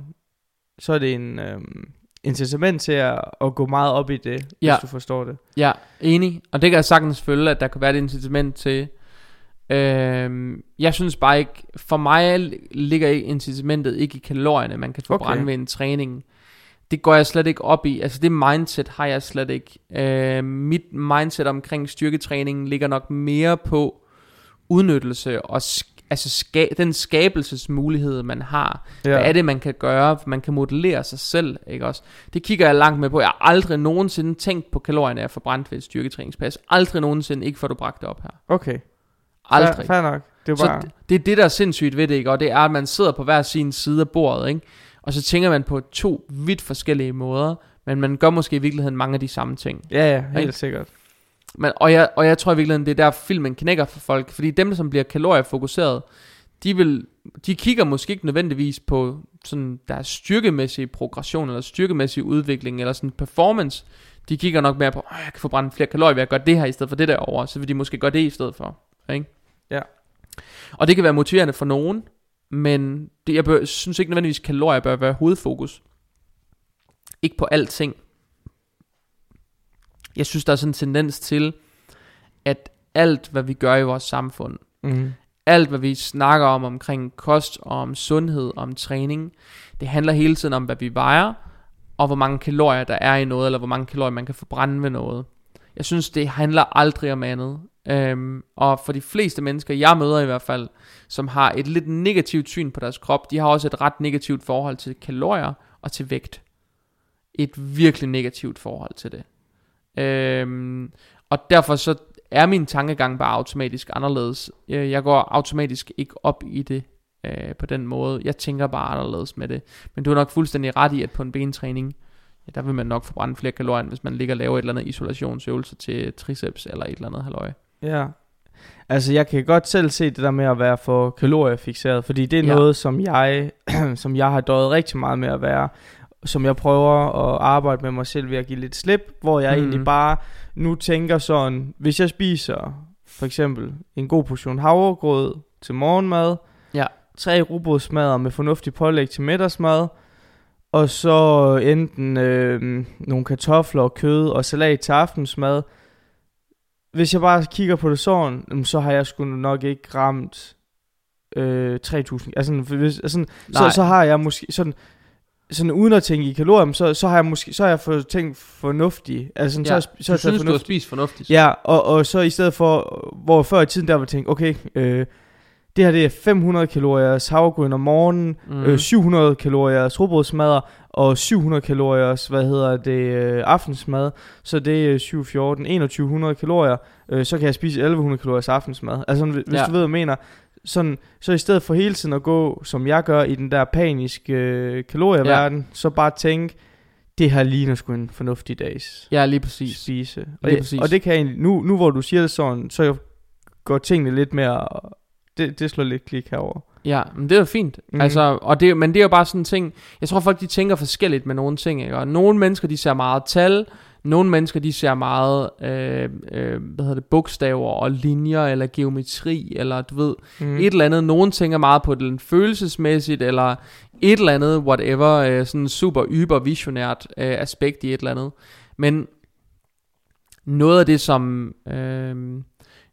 [0.79, 1.89] så er det en øhm,
[2.23, 4.73] incitament til at, at gå meget op i det, Ja.
[4.73, 5.37] hvis du forstår det.
[5.57, 5.71] Ja,
[6.01, 6.41] enig.
[6.51, 8.87] Og det kan jeg sagtens følge, at der kan være et incitament til.
[9.69, 15.41] Øhm, jeg synes bare ikke, for mig ligger incitamentet ikke i kalorierne, man kan forbrænde
[15.41, 15.45] Okay.
[15.45, 16.23] ved en træning.
[16.91, 18.01] Det går jeg slet ikke op i.
[18.01, 19.79] Altså det mindset har jeg slet ikke.
[19.95, 23.95] Øh, mit mindset omkring styrketræningen ligger nok mere på
[24.69, 28.87] udnyttelse og sk- altså ska- den skabelsesmulighed, man har.
[29.05, 29.09] Ja.
[29.09, 30.17] Hvad er det, man kan gøre?
[30.27, 32.01] Man kan modellere sig selv, ikke også?
[32.33, 33.19] Det kigger jeg langt med på.
[33.19, 36.57] Jeg har aldrig nogensinde tænkt på kalorierne, jeg forbrændt ved et styrketræningspas.
[36.69, 38.29] Aldrig nogensinde, ikke får du bragt det op her.
[38.47, 38.77] Okay,
[39.49, 39.75] Aldrig.
[39.75, 40.21] fair, fair nok.
[40.45, 42.31] Det er Så bare, det, det er det, der er sindssygt ved det, ikke?
[42.31, 44.61] Og det er, at man sidder på hver sin side af bordet, ikke?
[45.03, 48.97] Og så tænker man på to vidt forskellige måder, men man gør måske i virkeligheden
[48.97, 49.85] mange af de samme ting.
[49.91, 50.51] ja, ja, helt Ikke?
[50.53, 50.87] sikkert.
[51.55, 54.29] Men, og, jeg, og jeg tror i virkeligheden, det er der filmen knækker for folk,
[54.31, 56.01] fordi dem, som bliver kaloriefokuseret,
[56.63, 57.05] de, vil,
[57.45, 63.11] de kigger måske ikke nødvendigvis på sådan deres styrkemæssige progression, eller styrkemæssige udvikling, eller sådan
[63.11, 63.85] performance.
[64.29, 66.57] De kigger nok mere på, at jeg kan forbrænde flere kalorier ved at gøre det
[66.57, 68.55] her, i stedet for det der over, så vil de måske gøre det i stedet
[68.55, 68.79] for.
[69.09, 69.25] Ikke?
[69.69, 69.79] Ja.
[70.71, 72.03] Og det kan være motiverende for nogen,
[72.51, 75.81] men det, jeg bør, synes ikke nødvendigvis, at kalorier bør være hovedfokus.
[77.21, 77.95] Ikke på alting.
[80.15, 81.53] Jeg synes, der er sådan en tendens til,
[82.45, 85.13] at alt, hvad vi gør i vores samfund, Mm.
[85.45, 89.31] alt, hvad vi snakker om omkring kost og om sundhed og om træning,
[89.79, 91.33] det handler hele tiden om, hvad vi vejer,
[91.97, 94.81] og hvor mange kalorier der er i noget, eller hvor mange kalorier man kan forbrænde
[94.81, 95.25] ved noget.
[95.75, 97.59] Jeg synes, det handler aldrig om andet.
[97.87, 100.69] Øhm, og for de fleste mennesker, jeg møder i hvert fald,
[101.07, 104.43] som har et lidt negativt syn på deres krop, de har også et ret negativt
[104.43, 106.41] forhold til kalorier og til vægt.
[107.33, 109.23] Et virkelig negativt forhold til det.
[110.03, 110.91] Øhm,
[111.29, 111.95] og derfor så
[112.31, 114.51] er min tankegang bare automatisk anderledes.
[114.67, 116.83] Øh, jeg går automatisk ikke op i det
[117.23, 118.21] øh, på den måde.
[118.25, 119.61] Jeg tænker bare anderledes med det.
[119.95, 121.95] Men du har nok fuldstændig ret i, at på en bentræning,
[122.47, 124.61] ja, der vil man nok forbrænde flere kalorier, end hvis man ligger og laver et
[124.61, 127.51] eller andet isolationsøvelse til triceps eller et eller andet halløj.
[127.81, 128.05] Ja.
[128.89, 132.39] Altså, jeg kan godt selv se det der med at være for kaloriefixeret, fordi det
[132.39, 132.55] er Ja.
[132.55, 133.51] noget, som jeg,
[133.95, 135.69] som jeg har døjet rigtig meget med at være.
[136.25, 139.51] som jeg prøver at arbejde med mig selv ved at give lidt slip, hvor jeg
[139.51, 139.59] Mhm.
[139.59, 139.65] mm.
[139.69, 140.17] egentlig bare
[140.55, 146.35] nu tænker sådan, hvis jeg spiser for eksempel en god portion havregrød til morgenmad,
[146.73, 146.85] Ja.
[147.17, 149.87] tre rugbrødsmadder med fornuftig pålæg til middagsmad,
[150.71, 155.61] og så enten øh, nogle kartofler og kød og salat til aftensmad.
[156.93, 160.55] Hvis jeg bare kigger på det sådan, så har jeg sgu nok ikke ramt
[161.35, 162.33] øh, 3000.
[162.37, 164.73] Altså, hvis, altså, så, så har jeg måske sådan,
[165.51, 168.07] sådan uden at tænke i kalorier, så, så har jeg måske så har jeg fået
[168.07, 169.31] tænkt fornuftigt.
[169.35, 170.65] Altså sådan, Ja, så, så har du synes, du har fornuftigt.
[170.65, 171.29] spist fornuftigt.
[171.29, 174.55] Ja, og, og så i stedet for, hvor før i tiden der var tænkt, okay,
[174.75, 175.05] øh,
[175.75, 178.63] det her det er 500 kalorier havregryn om morgenen, Mm.
[178.63, 184.11] øh, 700 kalorier rugbrødsmadder, og 700 kalorier, hvad hedder det, øh, aftensmad,
[184.43, 186.77] så det er 7, 14, 2100 kalorier,
[187.09, 189.03] øh, så kan jeg spise 1100 kalorier aftensmad.
[189.07, 189.57] Altså hvis Ja.
[189.57, 190.15] du ved, hvad jeg mener,
[190.65, 193.65] sådan, så i stedet for hele tiden at gå, som jeg gør i den der
[193.73, 195.63] paniske øh, kalorieverden, ja.
[195.73, 196.55] så bare tænke,
[197.17, 199.77] det her ligner sgu en fornuftig dags Ja, lige præcis.
[199.77, 200.21] spise.
[200.43, 200.81] Og, Lige præcis.
[200.81, 202.95] og det kan jeg nu, nu hvor du siger det sådan, så
[203.65, 204.67] går tingene lidt mere,
[205.37, 206.59] det, det slår lidt klik herover.
[206.85, 207.79] Ja, men det er jo fint.
[207.93, 208.01] Mm.
[208.01, 210.47] Altså, og det, men det er jo bare sådan en ting, jeg tror folk de
[210.47, 211.97] tænker forskelligt med nogle ting, ikke?
[211.97, 213.65] Og nogle mennesker de ser meget tal,
[214.03, 219.53] nogle mennesker de ser meget, øh, øh, hvad hedder det, bogstaver og linjer, eller geometri,
[219.55, 220.57] eller du ved, Mm.
[220.57, 221.03] et eller andet.
[221.03, 223.55] Nogen tænker meget på det følelsesmæssigt, eller
[224.01, 228.31] et eller andet, whatever, øh, sådan super yber visionært øh, aspekt i et eller andet.
[228.77, 229.07] Men
[230.45, 231.53] noget af det, som...
[231.67, 232.15] Øh,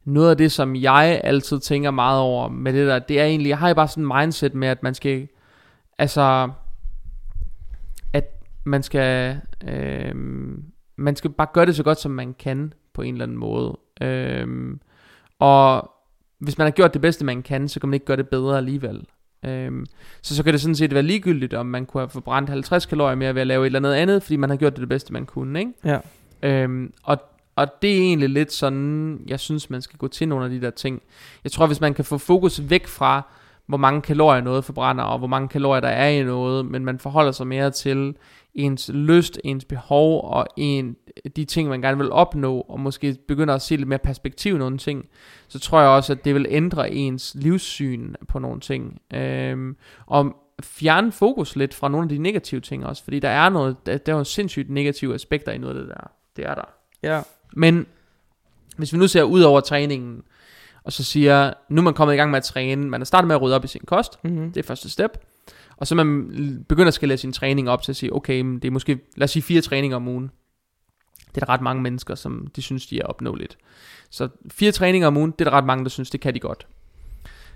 [0.08, 3.48] noget af det, som jeg altid tænker meget over med det der, det er egentlig,
[3.48, 5.28] jeg har jo bare sådan en mindset med, at man skal,
[5.98, 6.50] altså,
[8.12, 8.24] at
[8.64, 10.14] man skal, øh,
[10.96, 13.78] man skal bare gøre det så godt, som man kan, på en eller anden måde.
[14.00, 14.76] Øh,
[15.38, 15.90] og
[16.38, 18.56] hvis man har gjort det bedste, man kan, så kan man ikke gøre det bedre
[18.56, 19.06] alligevel.
[19.44, 19.86] Øhm,
[20.22, 23.14] så så kan det sådan set være ligegyldigt, om man kunne have forbrændt 50 kalorier
[23.14, 25.12] mere ved at lave et eller andet andet, fordi man har gjort det det bedste,
[25.12, 25.72] man kunne, ikke?
[25.84, 25.98] Ja.
[26.42, 27.18] Øhm, og,
[27.58, 30.60] og det er egentlig lidt sådan, jeg synes, man skal gå til nogle af de
[30.60, 31.02] der ting.
[31.44, 33.22] Jeg tror, hvis man kan få fokus væk fra,
[33.66, 36.98] hvor mange kalorier noget forbrænder, og hvor mange kalorier der er i noget, men man
[36.98, 38.14] forholder sig mere til
[38.54, 40.96] ens lyst, ens behov, og en,
[41.36, 44.58] de ting, man gerne vil opnå, og måske begynder at se lidt mere perspektiv i
[44.58, 45.06] nogle ting,
[45.48, 49.00] så tror jeg også, at det vil ændre ens livssyn på nogle ting.
[49.14, 53.48] Øhm, og fjerne fokus lidt fra nogle af de negative ting også, fordi der er
[53.48, 56.10] noget, der, der er jo sindssygt negative aspekter i noget af det der.
[56.36, 56.77] Det er der.
[57.02, 57.22] Ja.
[57.52, 57.86] Men
[58.76, 60.22] hvis vi nu ser ud over træningen,
[60.84, 63.28] og så siger, nu er man kommet i gang med at træne, man er startet
[63.28, 64.52] med at rydde op i sin kost, Mm-hmm.
[64.52, 65.10] det er første step,
[65.76, 68.64] og så man begynder at skalere sin træning op til at sige, okay, men det
[68.64, 70.30] er måske, lad os sige fire træninger om ugen.
[71.34, 73.58] Det er der ret mange mennesker, som de synes, de er opnåeligt.
[74.10, 76.40] Så fire træninger om ugen, det er der ret mange, der synes, det kan de
[76.40, 76.66] godt.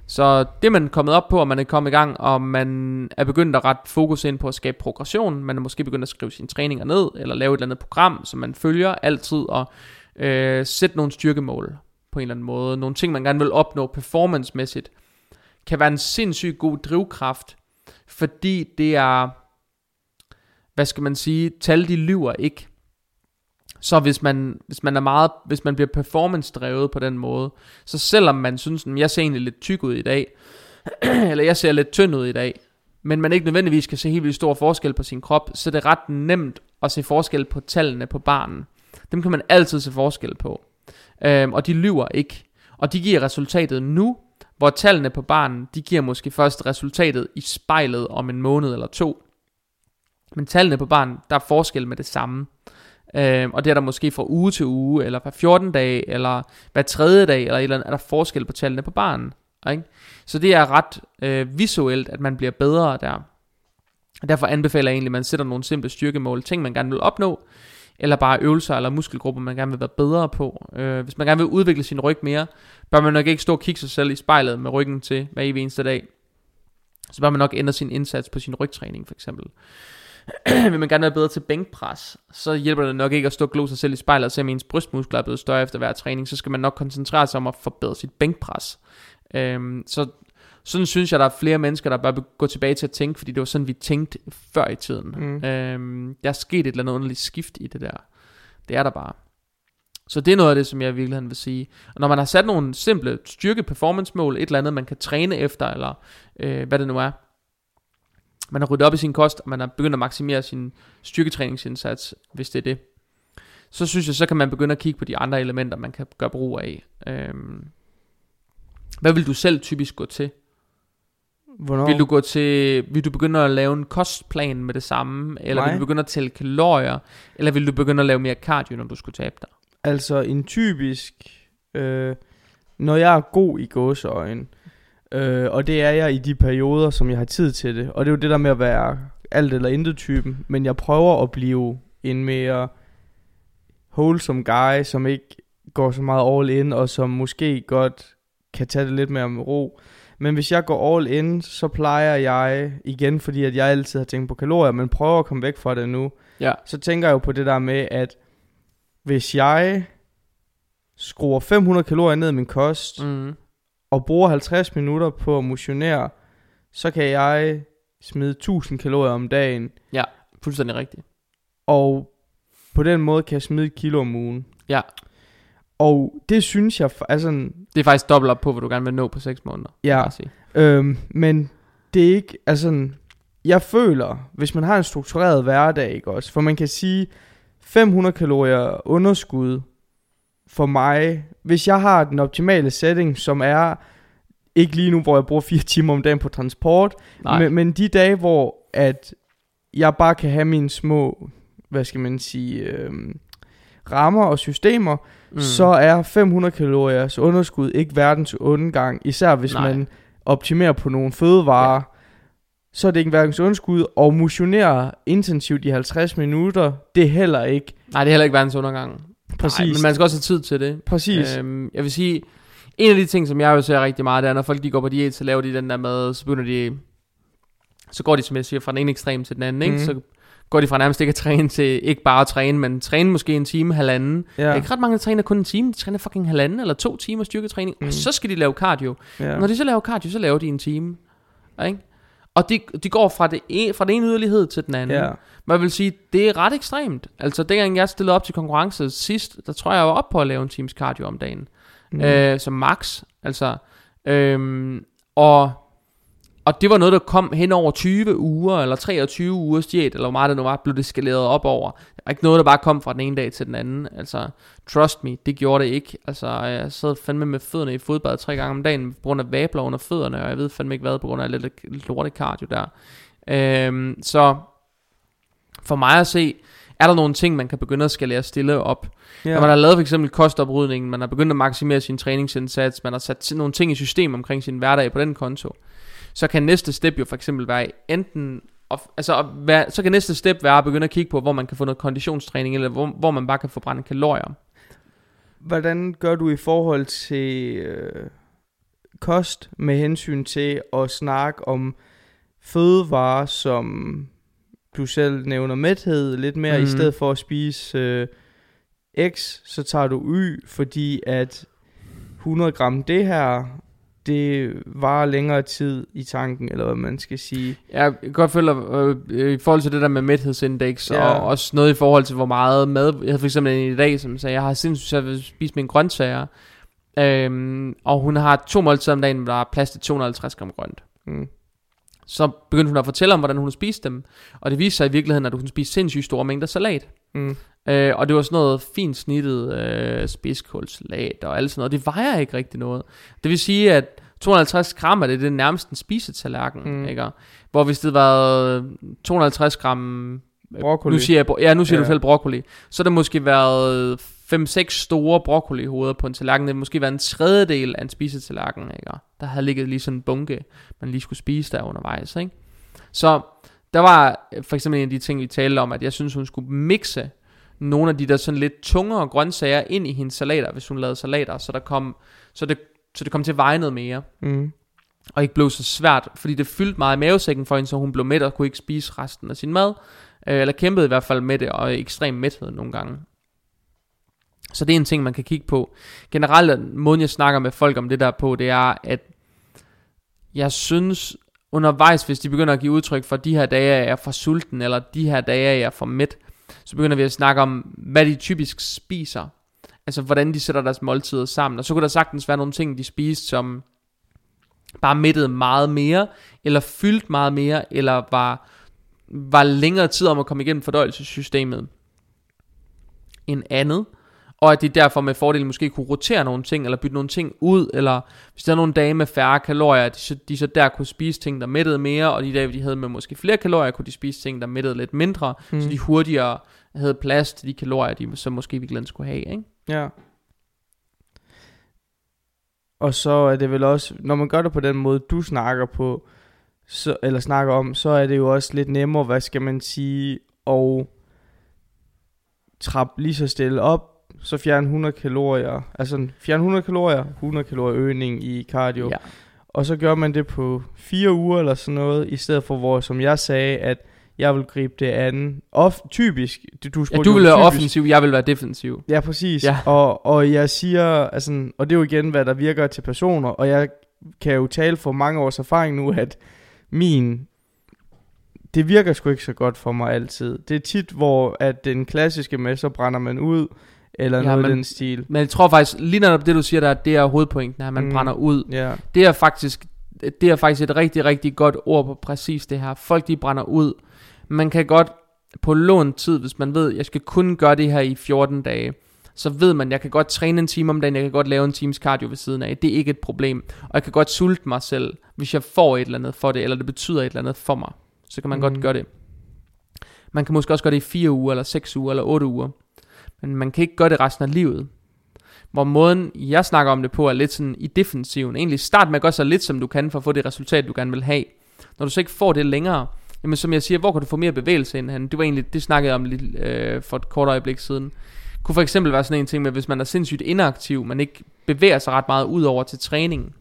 [0.07, 3.11] Så det er man kommet op på, og man er kommet i gang, og man
[3.17, 5.45] er begyndt at rette fokus ind på at skabe progression.
[5.45, 8.25] Man er måske begyndt at skrive sine træninger ned, eller lave et eller andet program,
[8.25, 9.73] som man følger altid, og
[10.17, 11.77] øh, sætte nogle styrkemål
[12.13, 12.77] på en eller anden måde.
[12.77, 14.91] Nogle ting, man gerne vil opnå performancemæssigt,
[15.67, 17.57] kan være en sindssygt god drivkraft,
[18.07, 19.29] fordi det er,
[20.75, 22.69] hvad skal man sige, tal de lyver ikke.
[23.83, 27.51] Så hvis man, hvis man er meget, hvis man bliver performance drevet på den måde,
[27.85, 30.27] så selvom man synes, at jeg ser egentlig lidt tyk ud i dag,
[31.31, 32.61] eller jeg ser lidt tynd ud i dag,
[33.03, 35.85] men man ikke nødvendigvis kan se helt vildt stor forskel på sin krop, så det
[35.85, 38.67] er ret nemt at se forskel på tallene på barnen.
[39.13, 40.65] Dem kan man altid se forskel på.
[41.25, 42.45] Øhm, og de lyver ikke.
[42.79, 44.17] Og de giver resultatet nu,
[44.57, 48.87] hvor tallene på barnen, de giver måske først resultatet i spejlet om en måned eller
[48.87, 49.23] to.
[50.37, 52.47] Men tallene på barnen, der er forskel med det samme.
[53.17, 56.43] Øh, og det er der måske fra uge til uge, eller hver 14 dage, eller
[56.73, 59.33] hver tredje dag, eller et eller andet, er der forskel på tallene på barnen.
[59.71, 59.83] Ikke?
[60.27, 63.23] Så det er ret øh, visuelt, at man bliver bedre der.
[64.29, 67.41] Derfor anbefaler jeg egentlig, at man sætter nogle simple styrkemål, ting man gerne vil opnå,
[67.99, 70.69] eller bare øvelser eller muskelgrupper, man gerne vil være bedre på.
[70.77, 72.47] Øh, hvis man gerne vil udvikle sin ryg mere,
[72.91, 75.43] bør man nok ikke stå og kigge sig selv i spejlet med ryggen til hver
[75.43, 76.07] evig eneste dag.
[77.13, 79.45] Så bør man nok ændre sin indsats på sin rygtræning for eksempel.
[80.71, 83.51] vil man gerne være bedre til bænkpres, så hjælper det nok ikke at stå og
[83.51, 85.93] glo sig selv i spejlet og se, om ens brystmuskler er blevet større efter hver
[85.93, 86.29] træning.
[86.29, 88.79] Så skal man nok koncentrere sig om at forbedre sit bænkpres.
[89.35, 90.07] Øhm, så
[90.65, 93.33] sådan synes jeg, der er flere mennesker, der bør gå tilbage til at tænke, fordi
[93.33, 95.15] det var sådan, vi tænkte før i tiden.
[95.17, 95.45] Mm.
[95.45, 97.97] Øhm, der er sket et eller andet underligt skift i det der.
[98.69, 99.13] Det er der bare.
[100.09, 101.69] Så det er noget af det, som jeg i virkeligheden vil sige.
[101.95, 104.97] Og når man har sat nogle simple styrke performance mål, et eller andet, man kan
[104.97, 105.95] træne efter, eller
[106.41, 107.11] øh, hvad det nu er.
[108.51, 112.15] Man har ryddet op i sin kost, og man har begyndt at maksimere sin styrketræningsindsats,
[112.35, 112.79] hvis det er det.
[113.71, 116.07] Så synes jeg, så kan man begynde at kigge på de andre elementer, man kan
[116.19, 116.85] gøre brug af.
[117.07, 117.65] Øhm,
[119.01, 120.31] hvad vil du selv typisk gå til?
[121.59, 121.87] Hvornår?
[121.87, 125.63] Vil du gå til, vil du begynde at lave en kostplan med det samme, eller
[125.63, 125.71] Nej.
[125.71, 126.99] vil du begynde at tælle kalorier,
[127.37, 129.49] eller vil du begynde at lave mere cardio, når du skulle tabe dig?
[129.85, 131.15] Altså en typisk,
[131.75, 132.17] øh,
[132.79, 134.49] når jeg er god i gåseøjen,
[135.13, 138.05] øh, og det er jeg i de perioder, som jeg har tid til det, og
[138.05, 138.99] det er jo det der med at være
[139.31, 142.69] alt eller intet typen, men jeg prøver at blive en mere
[143.99, 145.37] wholesome guy, som ikke
[145.75, 148.15] går så meget all in, og som måske godt
[148.55, 149.81] kan tage det lidt mere med ro.
[150.19, 154.05] Men hvis jeg går all in, så plejer jeg, igen fordi at jeg altid har
[154.05, 156.53] tænkt på kalorier, men prøver at komme væk fra det nu, Ja.
[156.67, 158.17] så tænker jeg jo på det der med, at
[159.05, 159.85] hvis jeg
[160.97, 163.35] skruer 500 kalorier ned i min kost, mm.
[163.93, 166.09] Og bruger 50 minutter på at motionere,
[166.73, 167.63] så kan jeg
[168.03, 169.71] smide 1000 kalorier om dagen,
[170.43, 171.03] Fuldstændig rigtigt.
[171.67, 172.09] og
[172.75, 174.47] på den måde kan jeg smide et kilo om ugen.
[174.69, 174.81] Ja.
[175.79, 177.29] Og det synes jeg, altså,
[177.75, 179.71] Det er faktisk dobbelt op på, hvad du gerne vil nå på 6 måneder.
[179.85, 180.31] ja, sige.
[180.55, 181.51] øhm, men
[181.95, 182.89] det er ikke, altså,
[183.45, 187.07] jeg føler, hvis man har en struktureret hverdag, ikke også, for man kan sige,
[187.61, 189.61] 500 kalorier underskud
[190.53, 193.75] for mig, hvis jeg har den optimale setting, som er
[194.55, 197.39] ikke lige nu, hvor jeg bruger fire timer om dagen på transport, Nej.
[197.39, 199.15] men, men de dage, hvor at
[199.75, 201.31] jeg bare kan have mine små,
[201.69, 203.19] hvad skal man sige, øhm,
[203.93, 204.97] rammer og systemer,
[205.31, 205.41] mm.
[205.41, 209.55] så er 500 kaloriers underskud ikke verdens undergang, især hvis.
[209.55, 209.69] Nej.
[209.69, 209.89] man
[210.25, 211.81] optimerer på nogle fødevarer, ja.
[212.73, 217.45] så er det ikke verdens underskud, og motionere intensivt i 50 minutter, det er heller
[217.45, 219.12] ikke Nej, det er heller ikke verdens undergang.
[219.39, 219.59] Præcis.
[219.59, 220.83] Nej, men man skal også have tid til det.
[220.83, 221.37] præcis.
[221.37, 222.23] Øhm, jeg vil sige,
[222.79, 224.71] en af de ting, som jeg jo ser rigtig meget, det er, når folk de
[224.71, 226.77] går på diæt, så laver de den der mad, så begynder de,
[227.91, 229.77] så går de, som jeg siger, fra den ene ekstrem til den anden, ikke?
[229.77, 229.85] Mhm.
[229.85, 230.01] Så
[230.51, 233.35] går de fra nærmest ikke at træne til ikke bare at træne, men træne måske
[233.35, 234.25] en time, halvanden.
[234.39, 234.43] Ja.
[234.43, 236.75] Der er ikke ret mange, der træner kun en time, de træner fucking halvanden eller
[236.75, 237.85] to timer styrketræning, mm.
[237.85, 237.89] Mhm.
[237.89, 238.95] og så skal de lave cardio.
[239.21, 239.39] ja.
[239.39, 240.97] Når de så laver cardio, så laver de en time.
[241.67, 241.79] Ikke?
[242.35, 244.97] Og de, de går fra det, en, fra den ene yderlighed til den anden.
[244.99, 245.11] ja.
[245.49, 247.07] Jeg vil sige, det er ret ekstremt.
[247.19, 250.21] Altså, dengang jeg stillede op til konkurrence sidst, der tror jeg, jeg var op på
[250.21, 251.49] at lave en times cardio om dagen.
[251.93, 252.01] Mm.
[252.01, 253.03] Øh, som max.
[253.23, 253.57] Altså,
[254.05, 255.53] øhm, og,
[256.45, 260.05] og det var noget, der kom hen over 20 uger, eller 23 ugers diæt, eller
[260.05, 261.71] hvor meget det nu var, blev det skaleret op over.
[261.71, 263.89] Det var ikke noget, der bare kom fra den ene dag til den anden.
[263.97, 264.29] Altså,
[264.71, 265.99] trust me, det gjorde det ikke.
[266.07, 269.33] Altså, jeg sad fandme med fødderne i fodbad tre gange om dagen, på grund af
[269.33, 272.47] vabler under fødderne, og jeg ved fandme ikke hvad, på grund af lidt lorte cardio
[272.51, 272.67] der.
[273.29, 274.37] Øhm, så
[275.65, 276.35] for mig at se,
[276.81, 278.87] er der nogle ting, man kan begynde at skalere stille op.
[279.25, 279.35] Ja.
[279.35, 282.93] Når man har lavet for eksempel kostoprydningen, man har begyndt at maksimere sin træningsindsats, man
[282.93, 285.55] har sat nogle ting i system omkring sin hverdag på den konto,
[286.15, 289.27] så kan næste step jo for eksempel være enten, altså
[289.69, 291.79] så kan næste step være at begynde at kigge på, hvor man kan få noget
[291.79, 294.35] konditionstræning, eller hvor, hvor man bare kan få brændt kalorier.
[295.39, 298.07] Hvordan gør du i forhold til øh,
[299.01, 301.75] kost med hensyn til at snakke om
[302.41, 303.97] fødevarer, som
[304.77, 306.59] du selv nævner mæthed lidt mere, mm.
[306.59, 306.71] i Mhm.
[306.71, 308.07] stedet for at spise øh,
[309.11, 311.45] X, så tager du Y, fordi at
[312.19, 313.45] 100 gram det her,
[314.07, 317.57] det varer længere tid i tanken, eller hvad man skal sige.
[317.73, 318.57] Jeg kan godt følge dig,
[319.11, 321.05] øh, i forhold til det der med mæthedsindeks, ja.
[321.05, 322.95] Og også noget i forhold til, hvor meget mad...
[323.03, 325.69] Jeg havde for eksempel en i dag, som sagde, jeg har sindssygt at spise mine
[325.69, 326.27] grøntsager,
[326.99, 330.53] øhm, og hun har to måltider om dagen, hvor der er plads til 250 gram
[330.57, 330.83] grønt.
[331.07, 331.29] Mm.
[332.07, 334.05] Så begyndte hun at fortælle om, hvordan hun spiste dem,
[334.41, 336.89] og det viste sig i virkeligheden, at hun spiste sindssygt store mængder salat.
[337.15, 337.37] Mm.
[337.69, 341.73] Øh, og det var sådan noget fint snittet øh, spidskålsalat og alt sådan noget.
[341.73, 342.83] Det vejer ikke rigtig noget.
[343.25, 346.89] Det vil sige, at 250 gram er det, det er nærmest en spisetallerken, Mm.
[346.89, 347.07] ikke?
[347.51, 348.65] Hvor hvis det var
[349.05, 350.15] 250 gram...
[350.55, 350.95] øh, Broccoli.
[350.95, 351.83] Nu siger jeg, ja, nu siger ja.
[351.83, 352.43] Du selv broccoli.
[352.71, 354.01] Så er det måske været
[354.35, 356.47] 5-6 store broccoli-hoveder på en tallerken.
[356.49, 358.93] Det måske været en tredjedel af en spisetallerken, ikke?
[359.21, 360.45] Der havde ligget lige sådan en bunke,
[360.81, 362.31] man lige skulle spise der undervejs, ikke?
[362.93, 363.21] Så
[363.75, 366.15] der var øh, for eksempel en af de ting, vi talte om, at jeg synes,
[366.15, 367.11] hun skulle mixe
[367.59, 370.97] nogle af de der sådan lidt tungere grøntsager ind i hendes salater, hvis hun lavede
[370.97, 371.97] salater, så der kom,
[372.33, 372.59] så det,
[372.95, 374.53] så det kom til at veje noget mere, Mm.
[375.15, 377.93] og ikke blev så svært, fordi det fyldte meget i mavesækken for hende, så hun
[377.93, 379.75] blev mæt og kunne ikke spise resten af sin mad,
[380.27, 382.99] øh, eller kæmpede i hvert fald med det, og ekstrem mæthed nogle gange.
[384.53, 385.75] Så det er en ting, man kan kigge på.
[386.11, 389.01] Generelt, måden jeg snakker med folk om det der på, det er, at
[390.35, 391.17] jeg synes
[391.53, 394.63] undervejs, hvis de begynder at give udtryk for, de her dage er jeg for sulten,
[394.63, 396.17] eller de her dage er jeg for mæt,
[396.65, 399.29] så begynder vi at snakke om, hvad de typisk spiser.
[399.87, 401.59] Altså, hvordan de sætter deres måltider sammen.
[401.59, 403.63] Og så kunne der sagtens være nogle ting, de spiste, som
[404.81, 406.07] bare mættede meget mere,
[406.45, 408.49] eller fyldt meget mere, eller var,
[409.09, 411.69] var længere tid om at komme igennem fordøjelsessystemet
[413.27, 413.87] end andet
[414.43, 417.33] og at de derfor med fordel måske kunne rotere nogle ting, eller bytte nogle ting
[417.41, 418.01] ud, eller
[418.33, 421.21] hvis der er nogle dage med færre kalorier, de så, de så der kunne spise
[421.21, 423.93] ting, der mættede mere, og de dage, de havde med måske flere kalorier, kunne de
[423.93, 425.61] spise ting, der mættede lidt mindre, mm.
[425.61, 426.39] så de hurtigere
[426.75, 429.43] havde plads til de kalorier, de så måske virkelig skulle have, ikke?
[429.69, 429.89] Ja.
[432.81, 435.67] Og så er det vel også, når man gør det på den måde, du snakker
[435.67, 436.07] på,
[436.67, 440.19] så, eller snakker om, så er det jo også lidt nemmere, hvad skal man sige,
[440.47, 440.87] at
[442.61, 447.81] trappe lige så stille op, så fjerne 100 kalorier, altså fjerne 100 kalorier, 100 kalorier
[447.81, 448.97] øgning i cardio, Ja.
[449.49, 452.81] og så gør man det på fire uger eller sådan noget, i stedet for hvor,
[452.81, 453.79] som jeg sagde, at
[454.19, 455.43] jeg vil gribe det an.
[455.53, 456.41] Of, typisk,
[456.75, 458.83] du Ja, du vil være typisk- offensiv, jeg vil være defensiv.
[458.89, 459.45] Ja, præcis.
[459.45, 459.57] Ja.
[459.67, 463.29] Og, og jeg siger, altså, og det er jo igen, hvad der virker til personer,
[463.29, 463.69] og jeg
[464.21, 466.19] kan jo tale for mange års erfaring nu, at
[466.71, 467.27] min,
[468.55, 470.39] det virker sgu ikke så godt for mig altid.
[470.49, 473.47] Det er tit, hvor at den klassiske med, så brænder man ud,
[473.95, 475.05] eller Ja, noget men- i den stil.
[475.09, 477.85] Men jeg tror faktisk, lige netop det du siger der, det er hovedpointen, at man
[477.85, 477.93] mm.
[477.93, 478.45] Brænder ud.
[478.51, 479.67] Ja, Det er faktisk
[480.21, 482.75] det er faktisk et rigtig, rigtig godt ord på præcis det her.
[482.75, 483.73] Folk de brænder ud.
[484.29, 484.93] Man kan godt
[485.43, 488.73] på lån tid, hvis man ved, jeg skal kun gøre det her i 14 dage,
[489.15, 491.45] så ved man, jeg kan godt træne en time om dagen, jeg kan godt lave
[491.45, 492.59] en times cardio ved siden af.
[492.59, 493.45] Det er ikke et problem.
[493.63, 496.43] Og jeg kan godt sulte mig selv, hvis jeg får et eller andet for det,
[496.43, 497.73] eller det betyder et eller andet for mig.
[498.09, 498.41] Så kan man mm.
[498.41, 498.87] godt gøre det.
[500.13, 502.49] Man kan måske også gøre det i 4 uger, eller 6 uger, eller 8 uger.
[503.23, 504.69] Men man kan ikke gøre det resten af livet.
[505.51, 508.37] Hvor måden, jeg snakker om det på, er lidt sådan i defensiven.
[508.37, 510.67] Egentlig start med at gøre så lidt, som du kan, for at få det resultat,
[510.69, 511.25] du gerne vil have.
[511.79, 512.87] Når du så ikke får det længere,
[513.23, 515.09] jamen som jeg siger, hvor kan du få mere bevægelse ind?
[515.09, 517.93] Det var egentlig, det snakkede jeg om lidt øh, for et kort øjeblik siden.
[518.43, 521.25] Kunne for eksempel være sådan en ting med, hvis man er sindssygt inaktiv, man ikke
[521.47, 523.33] bevæger sig ret meget ud over til træningen,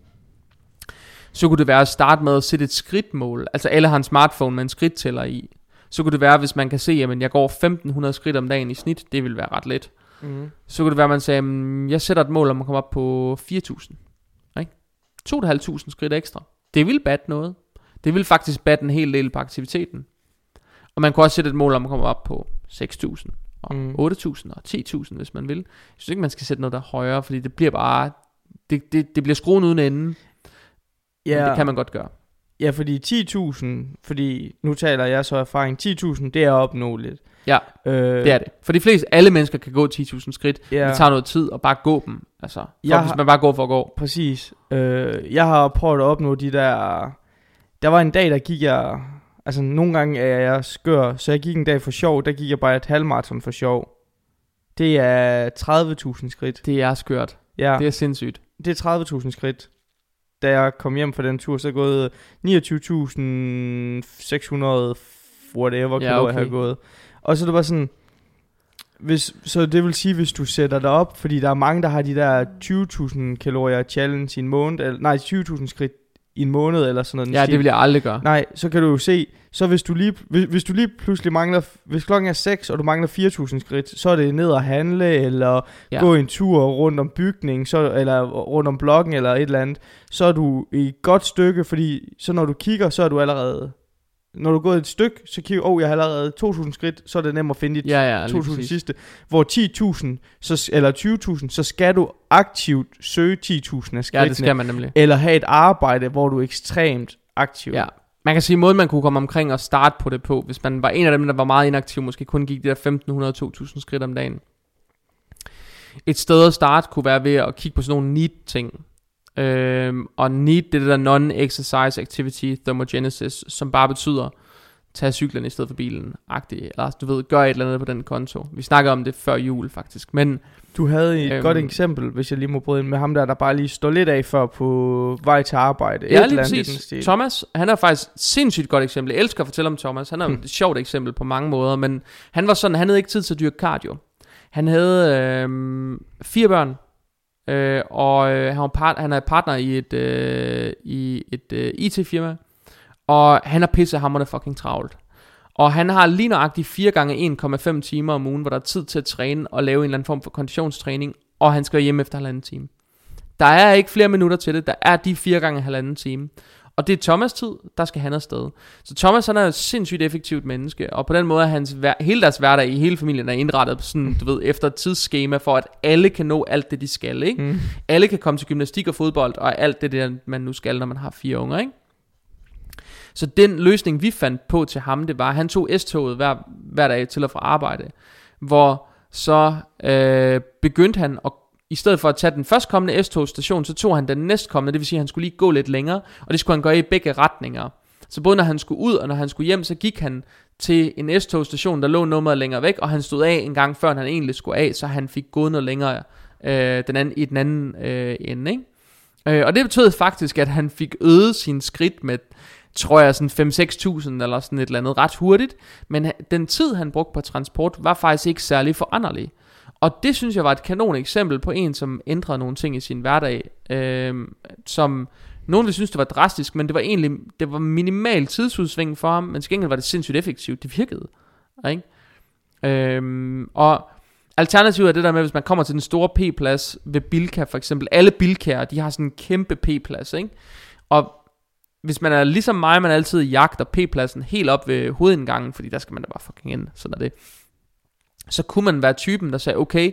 [1.32, 3.48] så kunne det være at starte med at sætte et skridtmål.
[3.54, 5.50] Altså alle har en smartphone med en skridttæller i.
[5.92, 8.72] Så kunne det være, hvis man kan se, at jeg går 1500 skridt om dagen
[8.72, 9.92] i snit, det vil være ret let.
[10.22, 10.52] mm.
[10.68, 12.78] Så kunne det være, at man sagde, "Mm, jeg sætter et mål om at komme
[12.78, 13.96] op på 4.000.
[14.60, 14.72] Ikke?
[15.30, 16.44] 2.500 skridt ekstra.
[16.74, 17.56] Det vil batte noget.
[18.04, 20.06] Det vil faktisk batte en hel del på aktiviteten.
[20.96, 23.32] Og man kunne også sætte et mål om at komme op på 6.000
[23.62, 23.96] og Mm.
[24.00, 25.58] 8.000 og 10.000, hvis man vil.
[25.58, 25.66] Jeg
[25.98, 28.12] synes ikke, man skal sætte noget der er højere, fordi det bliver bare...
[28.70, 30.16] Det, det, det bliver skruen uden ende.
[31.26, 31.40] Ja.
[31.40, 32.08] Men det kan man godt gøre.
[32.62, 33.66] Ja, fordi 10.000,
[34.04, 37.22] fordi nu taler jeg så erfaring, 10.000, det er opnåeligt.
[37.48, 38.48] Ja, Øh, Det er det.
[38.64, 40.60] For de fleste, alle mennesker kan gå 10.000 skridt.
[40.72, 40.88] Ja.
[40.88, 42.28] Det tager noget tid at bare gå dem.
[42.44, 43.94] Altså, for, Jeg hvis man bare går for at gå.
[43.98, 44.54] Præcis.
[44.72, 47.12] Øh, jeg har prøvet at opnå de der...
[47.82, 49.00] Der var en dag, der gik jeg...
[49.46, 52.26] Altså, nogle gange er jeg skør, så jeg gik en dag for sjov.
[52.26, 53.98] Der gik jeg bare et halvmarathon for sjov.
[54.78, 55.50] Det er
[56.24, 56.62] 30.000 skridt.
[56.66, 57.38] Det er skørt.
[57.58, 58.42] Ja, Det er sindssygt.
[58.66, 59.70] det er 30.000 skridt.
[60.42, 62.12] Da jeg kom hjem fra den tur, så er gået
[62.48, 62.52] 29.600
[65.56, 66.40] whatever Ja, kalorier okay.
[66.40, 66.78] har gået.
[67.22, 67.90] Og så er det bare sådan...
[69.00, 71.88] Hvis, så det vil sige, hvis du sætter dig op, fordi der er mange, der
[71.88, 72.46] har de der
[73.34, 75.92] 20.000 kalorier challenge i en måned, eller, nej, 20.000 skridt
[76.36, 77.34] i en måned, eller sådan noget.
[77.34, 77.52] Ja, stil.
[77.52, 78.22] det vil jeg aldrig gøre.
[78.24, 81.34] Nej, så kan du jo se, så hvis du lige, hvis, hvis du lige pludselig
[81.34, 84.64] mangler, hvis klokken er 6, og du mangler 4.000 skridt, så er det ned at
[84.64, 86.00] handle, eller Ja.
[86.00, 89.78] gå en tur rundt om bygningen, så, eller rundt om blokken, eller et eller andet,
[90.12, 93.20] så er du i et godt stykke, fordi så når du kigger, så er du
[93.22, 93.72] allerede,
[94.36, 97.18] når du er gået et stykke, så kigger oh, jeg har allerede 2.000 skridt, så
[97.18, 98.68] er det nemt at finde dit Ja, ja, lige 2.000 præcis.
[98.70, 98.94] sidste.
[99.30, 100.92] Hvor 10.000, så, eller
[101.42, 103.52] 20.000, så skal du aktivt søge 10.000
[103.98, 104.92] af skridtene, Ja, det skal man nemlig.
[104.96, 107.74] eller have et arbejde, hvor du er ekstremt aktiv.
[107.74, 107.86] Ja.
[108.26, 110.82] Man kan sige, måden man kunne komme omkring og starte på det på, hvis man
[110.82, 114.04] var en af dem, der var meget inaktiv, måske kun gik de der 1.500-2.000 skridt
[114.04, 114.40] om dagen.
[116.06, 118.86] Et sted at starte kunne være ved at kigge på sådan nogle NEAT-ting.
[119.38, 124.30] Øhm, og NEAT, det er det der Non-Exercise Activity Thermogenesis, som bare betyder,
[124.94, 127.86] tag cyklen i stedet for bilen, agtig, Eller du ved, gør et eller andet på
[127.86, 128.48] den konto.
[128.54, 130.14] Vi snakkede om det før jul faktisk.
[130.14, 130.40] Men
[130.78, 131.42] du havde et Øhm.
[131.44, 133.90] godt eksempel, hvis jeg lige må bryde ind med ham der, der bare lige står
[133.90, 136.08] lidt af før på vej til arbejde.
[136.10, 136.90] Ja, lige præcis.
[137.06, 139.14] Thomas, han er faktisk sindssygt godt eksempel.
[139.14, 140.10] Jeg elsker at fortælle om Thomas.
[140.10, 140.36] Han er Hmm.
[140.44, 142.02] et sjovt eksempel på mange måder, men
[142.32, 143.96] han var sådan, han havde ikke tid til at dyrke cardio.
[144.52, 145.50] Han havde øh,
[146.22, 146.76] fire børn,
[147.50, 151.72] øh, og øh, han, var part, han er partner i et, øh, i et øh,
[151.78, 152.36] IT-firma,
[153.08, 154.98] og han er pissehammerende fucking travlt.
[155.56, 157.38] Og han har lige nøjagtigt 4 gange
[157.76, 159.98] 1,5 timer om ugen, hvor der er tid til at træne og lave en eller
[159.98, 162.68] anden form for konditionstræning, og han skal hjemme efter halvanden time.
[163.40, 166.30] Der er ikke flere minutter til det, der er de 4 gange halvanden time.
[166.76, 168.50] Og det er Thomas tid, der skal han afsted.
[168.84, 172.22] Så Thomas han er et sindssygt effektivt menneske, og på den måde er hans, hele
[172.22, 175.58] deres hverdag i hele familien er indrettet på sådan, du ved, efter et tidsskema, for
[175.58, 177.42] at alle kan nå alt det, de skal, ikke?
[177.42, 177.60] Mm.
[177.88, 180.86] Alle kan komme til gymnastik og fodbold, og alt det der, man nu skal, når
[180.86, 181.72] man har fire unger, ikke?
[183.14, 186.36] Så den løsning, vi fandt på til ham, det var, at han tog S-toget hver,
[186.48, 187.84] hver dag til og fra arbejde,
[188.40, 191.32] hvor så øh, begyndte han at
[191.70, 194.86] i stedet for at tage den førstkommende S-togstation, så tog han den næstkommende, det vil
[194.86, 197.14] sige, at han skulle lige gå lidt længere, og det skulle han gøre i begge
[197.14, 197.70] retninger.
[198.10, 200.24] Så både når han skulle ud og når han skulle hjem, så gik han
[200.60, 203.94] til en S-togstation, der lå nummeret længere væk, og han stod af en gang før
[203.94, 206.04] han egentlig skulle af, så han fik gået noget længere
[206.44, 208.52] øh, den anden, i den anden øh, ende.
[208.52, 209.40] Ikke?
[209.40, 212.18] Øh, og det betød faktisk, at han fik øget sin skridt med,
[212.76, 215.56] tror jeg, sådan 5-6.000 eller sådan et eller andet ret hurtigt.
[215.88, 219.32] Men den tid, han brugte på transport, var faktisk ikke særlig foranderlig.
[219.80, 222.80] Og det synes jeg var et kanon eksempel på en, som ændrede nogle ting i
[222.80, 224.28] sin hverdag, øh,
[224.66, 225.08] som
[225.48, 229.12] nogen ville synes, det var drastisk, men det var egentlig det var minimal tidsudsving for
[229.12, 230.64] ham, men til gengæld var det sindssygt effektivt.
[230.64, 231.08] Det virkede.
[231.70, 231.84] Ikke?
[232.64, 233.90] Øhm, og
[234.38, 237.58] alternativet er det der med, hvis man kommer til den store P-plads ved Bilka for
[237.58, 237.88] eksempel.
[237.92, 240.30] Alle Bilkaer, de har sådan en kæmpe P-plads, ikke?
[240.90, 241.21] Og
[241.84, 245.80] hvis man er ligesom mig, man altid jagter P-pladsen helt op ved hovedindgangen, fordi der
[245.80, 247.14] skal man da bare fucking ind, sådan er det.
[248.30, 249.92] Så kunne man være typen, der sagde, okay,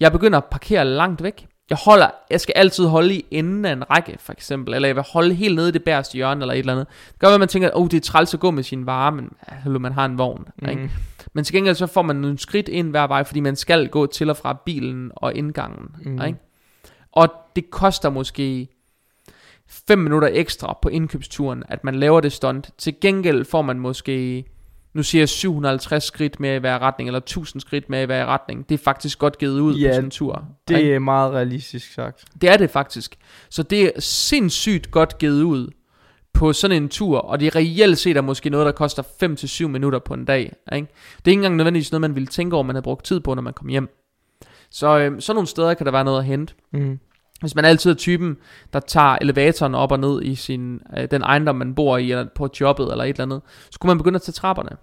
[0.00, 1.46] jeg begynder at parkere langt væk.
[1.70, 4.74] Jeg holder, jeg skal altid holde i enden af en række, for eksempel.
[4.74, 6.86] Eller jeg vil holde helt nede i det bæreste hjørne, eller et eller andet.
[7.08, 9.10] Det gør, at man tænker, at oh, det er træls at gå med sin varer,
[9.10, 10.48] men hallo, man har en vogn.
[10.62, 10.68] Mm.
[10.68, 10.90] Ikke?
[11.32, 14.06] Men til gengæld så får man nogle skridt ind hver vej, fordi man skal gå
[14.06, 15.88] til og fra bilen og indgangen.
[16.04, 16.22] Mm.
[16.22, 16.38] Ikke?
[17.12, 18.68] Og det koster måske
[19.88, 22.70] 5 minutter ekstra på indkøbsturen, at man laver det stunt.
[22.78, 24.44] Til gengæld får man måske
[24.94, 28.26] nu siger jeg 750 skridt mere i hver retning, eller 1000 skridt mere i hver
[28.26, 28.68] retning.
[28.68, 30.44] Det er faktisk godt givet ud ja, på sådan en tur.
[30.68, 30.94] det ikke?
[30.94, 32.24] er meget realistisk sagt.
[32.40, 33.16] Det er det faktisk.
[33.50, 35.68] Så det er sindssygt godt givet ud
[36.32, 39.02] på sådan en tur, og det er reelt set er måske noget, der koster
[39.62, 40.52] 5-7 minutter på en dag.
[40.72, 40.88] Ikke?
[41.18, 43.34] Det er ikke engang nødvendigvis noget, man ville tænke over, man havde brugt tid på,
[43.34, 43.88] når man kom hjem.
[44.70, 46.54] Så øh, sådan nogle steder kan der være noget at hente.
[46.72, 46.98] Mm.
[47.40, 48.36] Hvis man altid er typen,
[48.72, 52.26] der tager elevatoren op og ned i sin, øh, den ejendom, man bor i, eller
[52.34, 54.76] på jobbet, eller et eller andet, så kunne man begynde at tage trapperne.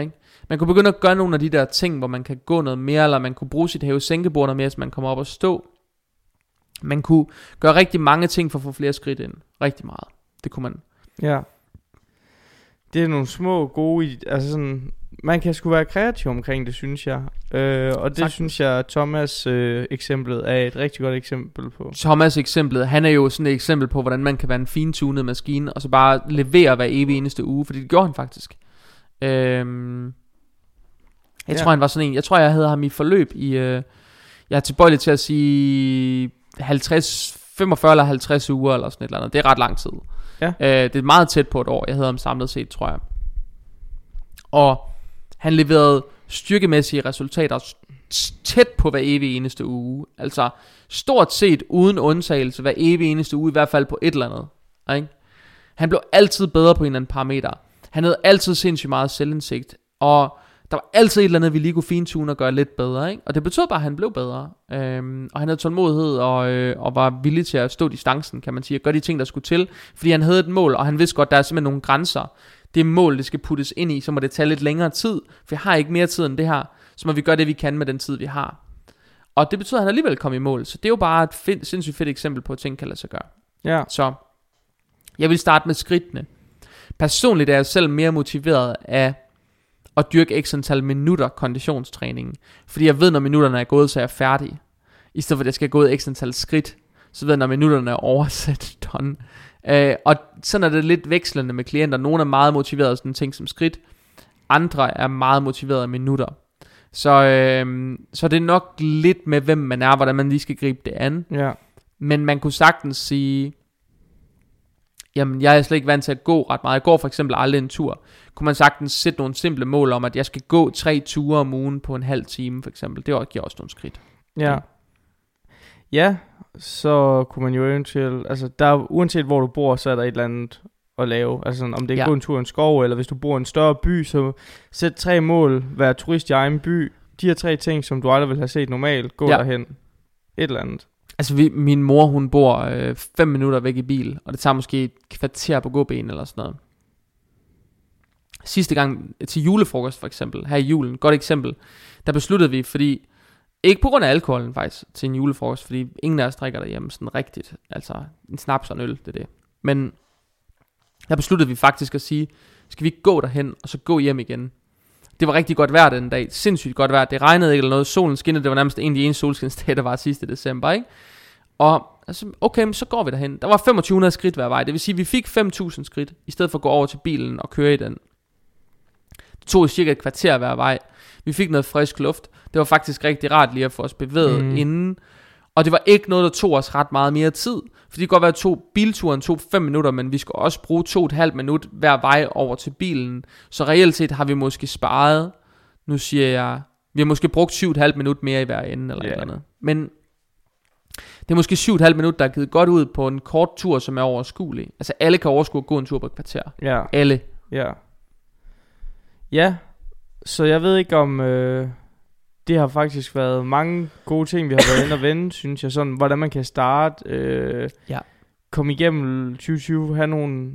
[0.00, 0.12] Ikke?
[0.48, 2.78] Man kunne begynde at gøre nogle af de der ting, hvor man kan gå noget
[2.78, 5.26] mere, eller man kunne bruge sit have sænkebord noget mere, så man kommer op og
[5.26, 5.66] stå.
[6.82, 7.26] Man kunne
[7.60, 9.34] gøre rigtig mange ting for at få flere skridt ind.
[9.60, 10.08] Rigtig meget.
[10.44, 10.80] Det kunne man.
[11.22, 11.40] Ja.
[12.92, 14.92] Det er nogle små gode, altså sådan,
[15.24, 17.22] man kan sgu være kreativ omkring det, synes jeg.
[17.52, 18.32] Øh, og det Sagtens.
[18.32, 21.92] synes jeg, Thomas øh, eksemplet er et rigtig godt eksempel på.
[21.96, 25.24] Thomas eksemplet, han er jo sådan et eksempel på, hvordan man kan være en fintunet
[25.24, 28.54] maskine, og så bare levere hver evig eneste uge, fordi det gjorde han faktisk.
[29.22, 29.28] Øh,
[31.48, 31.62] jeg ja.
[31.62, 33.82] tror, han var sådan en, jeg tror, jeg havde ham i forløb i, øh,
[34.50, 39.18] jeg er tilbøjelig til at sige 50, 45 eller 50 uger, eller sådan et eller
[39.18, 39.32] andet.
[39.32, 39.90] Det er ret lang tid.
[40.40, 40.48] Ja.
[40.60, 42.98] Øh, det er meget tæt på et år, jeg havde ham samlet set, tror jeg.
[44.52, 44.93] Og
[45.44, 47.74] han leverede styrkemæssige resultater
[48.44, 50.06] tæt på hver evig eneste uge.
[50.18, 50.50] Altså
[50.88, 54.46] stort set uden undtagelse hver evig eneste uge, i hvert fald på et eller andet.
[54.96, 55.08] Ikke?
[55.74, 57.50] Han blev altid bedre på en eller anden parameter.
[57.90, 59.76] Han havde altid sindssygt meget selvindsigt.
[60.00, 60.38] Og
[60.70, 63.10] der var altid et eller andet, vi lige kunne fintune og gøre lidt bedre.
[63.10, 63.22] Ikke?
[63.26, 64.50] Og det betød bare, at han blev bedre.
[64.72, 68.54] Øhm, og han havde tålmodighed og, øh, og var villig til at stå distancen, kan
[68.54, 68.78] man sige.
[68.78, 69.68] Og gøre de ting, der skulle til.
[69.96, 72.32] Fordi han havde et mål, og han vidste godt, at der er simpelthen nogle grænser
[72.74, 75.54] det mål, det skal puttes ind i, så må det tage lidt længere tid, for
[75.54, 76.62] jeg har ikke mere tid end det her,
[76.96, 78.60] så må vi gøre det, vi kan med den tid, vi har.
[79.34, 81.34] Og det betyder, at han alligevel kom i mål, så det er jo bare et
[81.34, 83.26] find, sindssygt fedt eksempel på, at ting kan lade sig gøre.
[83.64, 83.84] Ja.
[83.88, 84.12] Så
[85.18, 86.26] jeg vil starte med skridtene.
[86.98, 89.14] Personligt er jeg selv mere motiveret af
[89.96, 94.02] at dyrke x antal minutter konditionstræning, fordi jeg ved, når minutterne er gået, så er
[94.02, 94.58] jeg færdig.
[95.14, 96.76] I stedet for, at jeg skal gå x antal skridt,
[97.12, 99.16] så ved jeg, når minutterne er oversat, done.
[99.68, 101.98] Øh, og sådan er det lidt vekslende med klienter.
[101.98, 103.80] Nogle er meget motiveret af sådan ting som skridt.
[104.48, 106.26] Andre er meget motiveret af minutter.
[106.92, 110.56] Så, øh, så det er nok lidt med, hvem man er, hvordan man lige skal
[110.56, 111.26] gribe det an.
[111.30, 111.52] Ja.
[111.98, 113.52] Men man kunne sagtens sige,
[115.16, 116.74] jamen jeg er slet ikke vant til at gå ret meget.
[116.74, 118.02] Jeg går for eksempel aldrig en tur.
[118.34, 121.54] Kunne man sagtens sætte nogle simple mål om, at jeg skal gå tre ture om
[121.54, 123.06] ugen på en halv time for eksempel.
[123.06, 124.00] Det giver også nogle skridt.
[124.38, 124.58] Ja.
[125.92, 126.16] Ja,
[126.58, 130.06] så kunne man jo eventuelt, altså der, uanset hvor du bor, så er der et
[130.06, 130.62] eller andet
[130.98, 131.42] at lave.
[131.46, 132.08] Altså sådan, om det er ja.
[132.08, 134.32] gå en tur i en skov, eller hvis du bor i en større by, så
[134.72, 136.92] sæt tre mål, vær turist i egen by.
[137.20, 139.36] De her tre ting, som du aldrig vil have set normalt, gå ja.
[139.36, 139.60] derhen.
[139.60, 139.68] Et
[140.42, 140.88] eller andet.
[141.18, 144.54] Altså vi, min mor, hun bor øh, fem minutter væk i bil, og det tager
[144.54, 146.56] måske et kvarter på gåben eller sådan noget.
[148.44, 151.54] Sidste gang til julefrokost for eksempel, her i julen, godt eksempel,
[152.06, 153.08] der besluttede vi, fordi
[153.64, 156.90] ikke på grund af alkoholen faktisk, til en julefrokost, fordi ingen af os drikker derhjemme
[156.90, 157.54] sådan rigtigt.
[157.70, 159.26] Altså en snaps og en øl, det er det.
[159.62, 159.92] Men
[161.08, 162.28] der besluttede vi faktisk at sige,
[162.68, 164.52] skal vi ikke gå derhen, og så gå hjem igen.
[165.20, 167.04] Det var rigtig godt vejr den dag, sindssygt godt vejr.
[167.04, 169.74] Det regnede ikke eller noget, solen skinnede, det var nærmest en af de ene solskinsdage,
[169.76, 170.86] der var sidste december, ikke?
[171.58, 173.36] Og altså, okay, så går vi derhen.
[173.36, 176.30] Der var 2500 skridt hver vej, det vil sige, at vi fik 5000 skridt, i
[176.30, 177.96] stedet for at gå over til bilen og køre i den.
[179.40, 180.78] Det tog cirka et kvarter hver vej.
[181.24, 182.28] Vi fik noget frisk luft.
[182.52, 184.56] Det var faktisk rigtig rart lige at få os bevæget Mm.
[184.56, 184.96] inden.
[185.54, 187.56] Og det var ikke noget, der tog os ret meget mere tid.
[187.90, 190.62] For det kan godt være, at to, bilturen tog 5 minutter, men vi skulle også
[190.62, 193.24] bruge to og et halvt minut hver vej over til bilen.
[193.50, 195.32] Så reelt set har vi måske sparet,
[195.86, 196.60] nu siger jeg,
[196.94, 199.12] vi har måske brugt 7,5 minut mere i hver ende eller yeah.
[199.12, 199.42] eller andet.
[199.60, 199.90] Men
[201.20, 203.98] det er måske 7,5 minut, der er givet godt ud på en kort tur, som
[203.98, 204.66] er overskuelig.
[204.78, 206.42] Altså alle kan overskue at gå en tur på et kvarter.
[206.62, 207.20] Ja, Alle.
[207.52, 207.72] ja.
[209.32, 209.54] Ja,
[210.24, 211.20] så jeg ved ikke om...
[211.20, 211.68] Øh,
[212.48, 215.72] det har faktisk været mange gode ting, vi har været inde og vende, synes jeg.
[215.72, 217.04] Sådan, hvordan man kan starte.
[217.08, 217.98] Øh, Ja.
[218.50, 220.50] Komme igennem 2020, have nogle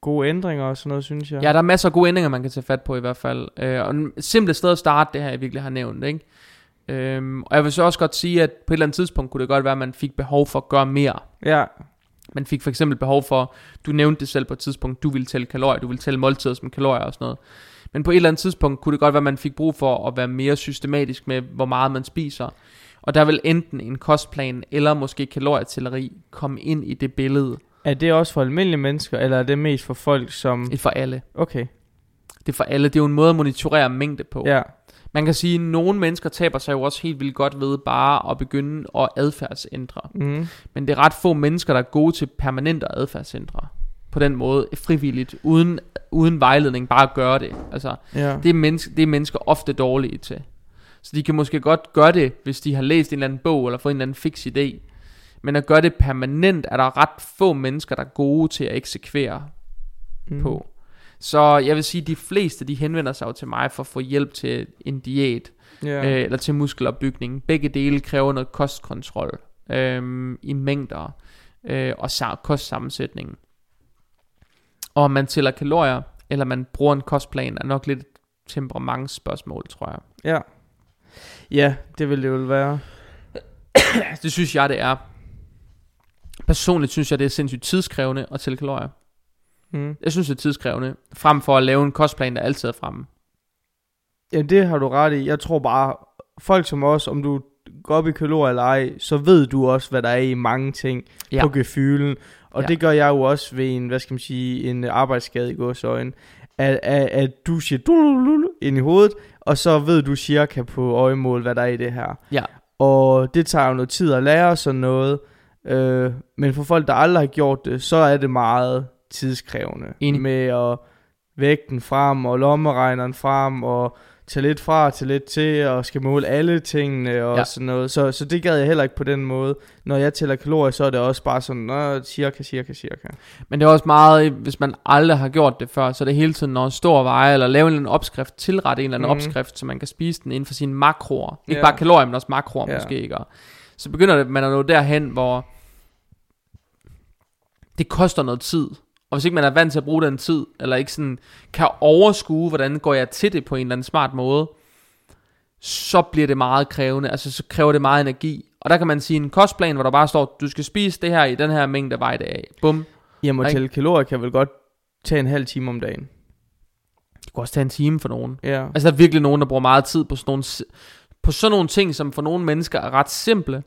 [0.00, 1.42] gode ændringer og sådan noget, synes jeg.
[1.42, 3.48] Ja, der er masser af gode ændringer, man kan tage fat på i hvert fald.
[3.58, 6.20] Øh, og en simple sted at starte, det her jeg virkelig har nævnt, ikke?
[6.88, 9.40] Øhm, og jeg vil så også godt sige, at på et eller andet tidspunkt kunne
[9.40, 11.18] det godt være, at man fik behov for at gøre mere.
[11.44, 11.64] Ja,
[12.34, 13.54] Man fik for eksempel behov for,
[13.86, 16.54] du nævnte det selv på et tidspunkt, du ville tælle kalorier, du ville tælle måltider
[16.54, 17.38] som kalorier og sådan noget.
[17.94, 20.08] Men på et eller andet tidspunkt kunne det godt være, at man fik brug for
[20.08, 22.48] at være mere systematisk med, hvor meget man spiser.
[23.02, 27.56] Og der vil enten en kostplan eller måske kalorietælleri komme ind i det billede.
[27.84, 30.64] er det også for almindelige mennesker, eller er det mest for folk, som...
[30.64, 31.22] Det er for alle.
[31.34, 31.66] Okay,
[32.38, 32.88] Det er for alle.
[32.88, 34.44] Det er jo en måde at monitorere mængde på.
[34.46, 34.62] ja.
[35.12, 38.30] Man kan sige, at nogle mennesker taber sig jo også helt vildt godt ved bare
[38.30, 40.00] at begynde at adfærdsændre.
[40.14, 40.46] Mm.
[40.74, 43.66] Men det er ret få mennesker, der er gode til permanent at adfærdsændre.
[44.14, 47.56] På den måde, frivilligt, uden, uden vejledning, bare gøre det.
[47.72, 48.36] Altså, Ja.
[48.42, 50.42] det er, menneske, det er mennesker ofte dårlige til.
[51.02, 53.66] Så de kan måske godt gøre det, hvis de har læst en eller anden bog,
[53.66, 54.78] eller fået en eller anden fix idé.
[55.42, 58.76] Men at gøre det permanent, er der ret få mennesker, der er gode til at
[58.76, 59.44] eksekvere
[60.28, 60.40] mm.
[60.42, 60.66] på.
[61.20, 63.86] Så jeg vil sige, at de fleste, de henvender sig jo til mig for at
[63.86, 65.50] få hjælp til en diæt,
[65.84, 66.04] Ja.
[66.18, 67.42] øh, eller til muskelopbygning.
[67.46, 69.38] Begge dele kræver noget kostkontrol
[69.70, 71.14] øh, i mængder
[71.66, 73.38] øh, og sa- kostsammensætning.
[74.94, 78.06] Og om man tæller kalorier, eller man bruger en kostplan, er nok lidt et
[78.48, 79.98] temperamentsspørgsmål, tror jeg.
[80.24, 80.40] ja.
[81.50, 82.78] Ja, det vil det jo være.
[84.22, 84.96] Det synes jeg, det er.
[86.46, 88.88] Personligt synes jeg, det er sindssygt tidskrævende at tælle kalorier.
[89.70, 89.96] Mm.
[90.00, 93.06] Jeg synes, det er tidskrævende, frem for at lave en kostplan, der altid er fremme.
[94.32, 95.26] Ja, det har du ret i.
[95.26, 95.96] Jeg tror bare,
[96.38, 97.42] folk som os, om du
[97.84, 100.72] går op i kalorier eller ej, så ved du også, hvad der er i mange
[100.72, 101.42] ting Ja.
[101.42, 102.16] på gefylen.
[102.50, 102.66] Og ja.
[102.66, 106.12] det gør jeg jo også ved en, hvad skal man sige, en arbejdsskade i gåsøjne.
[106.58, 110.92] At, at, at du siger dululul ind i hovedet, og så ved du cirka på
[110.92, 112.18] øjemål, hvad der er i det her.
[112.32, 112.42] Ja.
[112.78, 115.18] Og det tager jo noget tid at lære sådan noget.
[115.66, 119.86] Øh, men for folk, der aldrig har gjort det, så er det meget tidskrævende.
[120.00, 120.20] Enig.
[120.20, 120.78] Med at
[121.36, 123.96] vægten frem, og lommeregneren frem, og
[124.26, 127.44] tage lidt fra, til lidt til, og skal måle alle tingene, og Ja.
[127.44, 127.90] sådan noget.
[127.90, 129.56] Så, så det gad jeg heller ikke på den måde.
[129.84, 133.08] Når jeg tæller kalorier, så er det også bare sådan, Nå, cirka, cirka, cirka.
[133.48, 136.14] Men det er også meget, hvis man aldrig har gjort det før, så er det
[136.14, 139.08] hele tiden noget stor veje, eller lave en eller anden opskrift, tilrette en eller anden
[139.18, 139.26] mm.
[139.26, 141.40] opskrift, så man kan spise den inden for sine makroer.
[141.48, 141.64] Ikke Ja.
[141.66, 142.74] bare kalorier, men også makroer Ja.
[142.76, 143.18] måske, ikke?
[143.18, 143.26] Og
[143.76, 145.46] så begynder det, man at nå derhen, hvor
[147.78, 148.68] det koster noget tid.
[149.14, 151.18] Og hvis ikke man er vant til at bruge den tid, eller ikke sådan
[151.52, 154.50] kan overskue, hvordan går jeg til det på en eller anden smart måde,
[155.60, 158.44] så bliver det meget krævende, altså så kræver det meget energi.
[158.60, 161.10] Og der kan man sige en kostplan, hvor der bare står, du skal spise det
[161.10, 162.44] her i den her mængde vej dag.
[162.62, 162.84] Bum,
[163.22, 163.54] Jamen, Ikke?
[163.54, 164.48] tælle kalorier kan vel godt
[165.04, 166.08] tage en halv time om dagen.
[167.24, 168.40] Det kunne også tage en time for nogen.
[168.42, 168.66] Ja.
[168.66, 170.44] Altså der er virkelig nogen, der bruger meget tid på sådan nogle,
[171.22, 173.62] på sådan nogle ting, som for nogle mennesker er ret simple,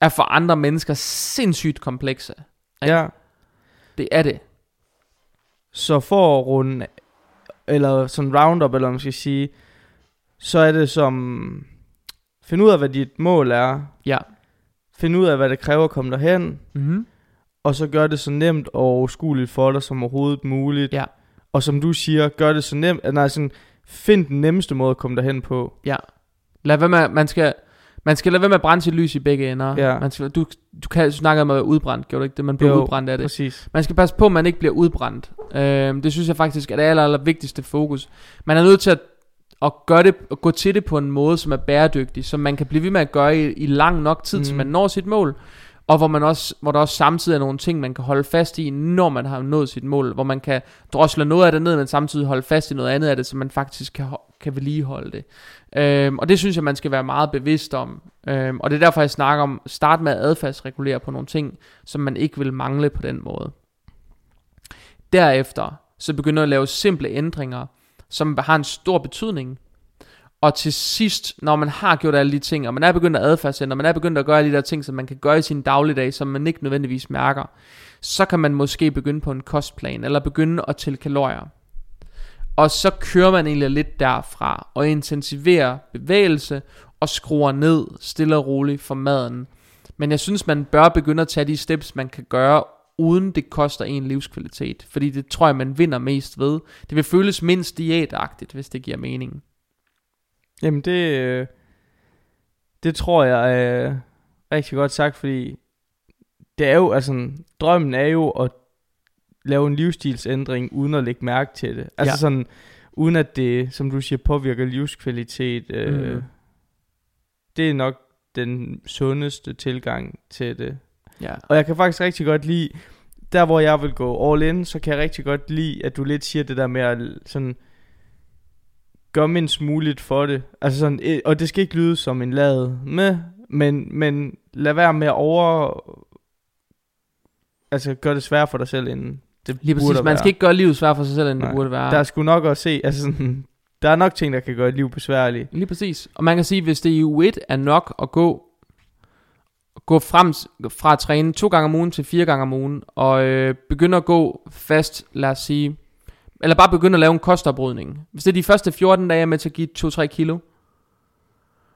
[0.00, 2.34] er for andre mennesker sindssygt komplekse.
[2.82, 2.94] ikke?
[2.94, 3.06] ja.
[3.98, 4.40] Det er det.
[5.72, 6.86] Så for at runde,
[7.66, 9.48] eller sådan roundup, eller man skal sige,
[10.38, 11.64] så er det som,
[12.44, 14.18] find ud af, hvad dit mål er, Ja.
[14.96, 17.06] find ud af, hvad det kræver at komme derhen, Mm-hmm.
[17.64, 20.92] og så gør det så nemt og overskueligt for dig som overhovedet muligt.
[20.92, 21.04] Ja.
[21.52, 23.50] Og som du siger, gør det så nemt, nej, sådan,
[23.86, 25.72] find den nemmeste måde at komme derhen på.
[25.86, 25.96] Ja.
[26.64, 27.54] Lad være med, man skal,
[28.04, 29.74] man skal lade være med at brænde sit lys i begge ender.
[29.76, 29.98] Ja.
[29.98, 30.44] Man skal, du,
[30.82, 32.44] du kan snakke om at være udbrændt, gjorde du ikke det?
[32.44, 33.24] Man bliver Jo, udbrændt af det.
[33.24, 33.68] Præcis.
[33.74, 35.30] Man skal passe på, at man ikke bliver udbrændt.
[35.54, 38.08] Øhm, det synes jeg faktisk er det aller, aller vigtigste fokus.
[38.44, 38.98] Man er nødt til at,
[39.62, 42.56] at gøre det, at gå til det på en måde, som er bæredygtig, som man
[42.56, 44.44] kan blive ved med at gøre i, i lang nok tid, mm.
[44.44, 45.34] til man når sit mål.
[45.86, 48.58] Og hvor, man også, hvor der også samtidig er nogle ting, man kan holde fast
[48.58, 50.14] i, når man har nået sit mål.
[50.14, 50.62] Hvor man kan
[50.92, 53.36] drosle noget af det ned, men samtidig holde fast i noget andet af det, så
[53.36, 54.06] man faktisk kan,
[54.40, 55.24] kan vedligeholde det.
[55.76, 58.02] Øhm, og det synes jeg, man skal være meget bevidst om.
[58.28, 61.58] Øhm, og det er derfor, jeg snakker om, start med at adfærdsregulere på nogle ting,
[61.84, 63.50] som man ikke vil mangle på den måde.
[65.12, 67.66] Derefter så begynder at lave simple ændringer,
[68.08, 69.58] som har en stor betydning.
[70.42, 73.22] Og til sidst, når man har gjort alle de ting, og man er begyndt at
[73.22, 75.42] adfærdsændre, man er begyndt at gøre alle de der ting, som man kan gøre i
[75.42, 77.50] sin dagligdag, som man ikke nødvendigvis mærker,
[78.00, 81.48] så kan man måske begynde på en kostplan, eller begynde at tælle kalorier.
[82.56, 86.62] Og så kører man egentlig lidt derfra og intensiverer bevægelse
[87.00, 89.46] og skruer ned stille og roligt for maden.
[89.96, 92.64] Men jeg synes, man bør begynde at tage de steps, man kan gøre,
[92.98, 94.86] uden det koster en livskvalitet.
[94.90, 96.60] Fordi det tror jeg, man vinder mest ved.
[96.88, 99.42] Det vil føles mindst diætagtigt, hvis det giver mening.
[100.62, 101.46] Jamen det, øh,
[102.82, 103.96] det tror jeg er
[104.52, 105.58] rigtig godt sagt, fordi
[106.58, 108.50] det er jo, altså, drømmen er jo at
[109.44, 111.90] lave en livsstilsændring, uden at lægge mærke til det.
[111.98, 112.16] Altså Ja.
[112.16, 112.46] sådan,
[112.92, 115.64] uden at det, som du siger, påvirker livskvalitet.
[115.70, 116.22] Øh, Mm.
[117.56, 118.00] Det er nok
[118.34, 120.78] den sundeste tilgang til det.
[121.20, 121.34] Ja.
[121.48, 122.68] Og jeg kan faktisk rigtig godt lide,
[123.32, 126.04] der hvor jeg vil gå all in, så kan jeg rigtig godt lide, at du
[126.04, 127.56] lidt siger det der med at sådan,
[129.12, 130.42] gøre mindst muligt for det.
[130.60, 133.18] Altså sådan, eh, og det skal ikke lyde som en lad med,
[133.50, 135.72] men, men lad være med at over,
[137.70, 139.94] altså gøre det svært for dig selv, inden det Lige præcis.
[139.94, 140.18] Man være.
[140.18, 141.54] skal ikke gøre livet svært for sig selv, end det Nej.
[141.54, 141.90] burde være.
[141.90, 143.44] Der er sgu nok at se, altså sådan,
[143.82, 145.48] der er nok ting, der kan gøre et liv besværligt.
[145.52, 146.08] Lige præcis.
[146.14, 148.42] Og man kan sige, hvis det i u 1 er nok at gå
[149.86, 150.32] gå frem
[150.68, 153.96] fra at træne to gange om ugen til fire gange om ugen, og øh, begynde
[153.96, 155.76] at gå fast, lad os sige,
[156.42, 158.00] eller bare begynde at lave en kostoprydning.
[158.12, 160.38] Hvis det er de første 14 dage er med til at give 2-3 kilo,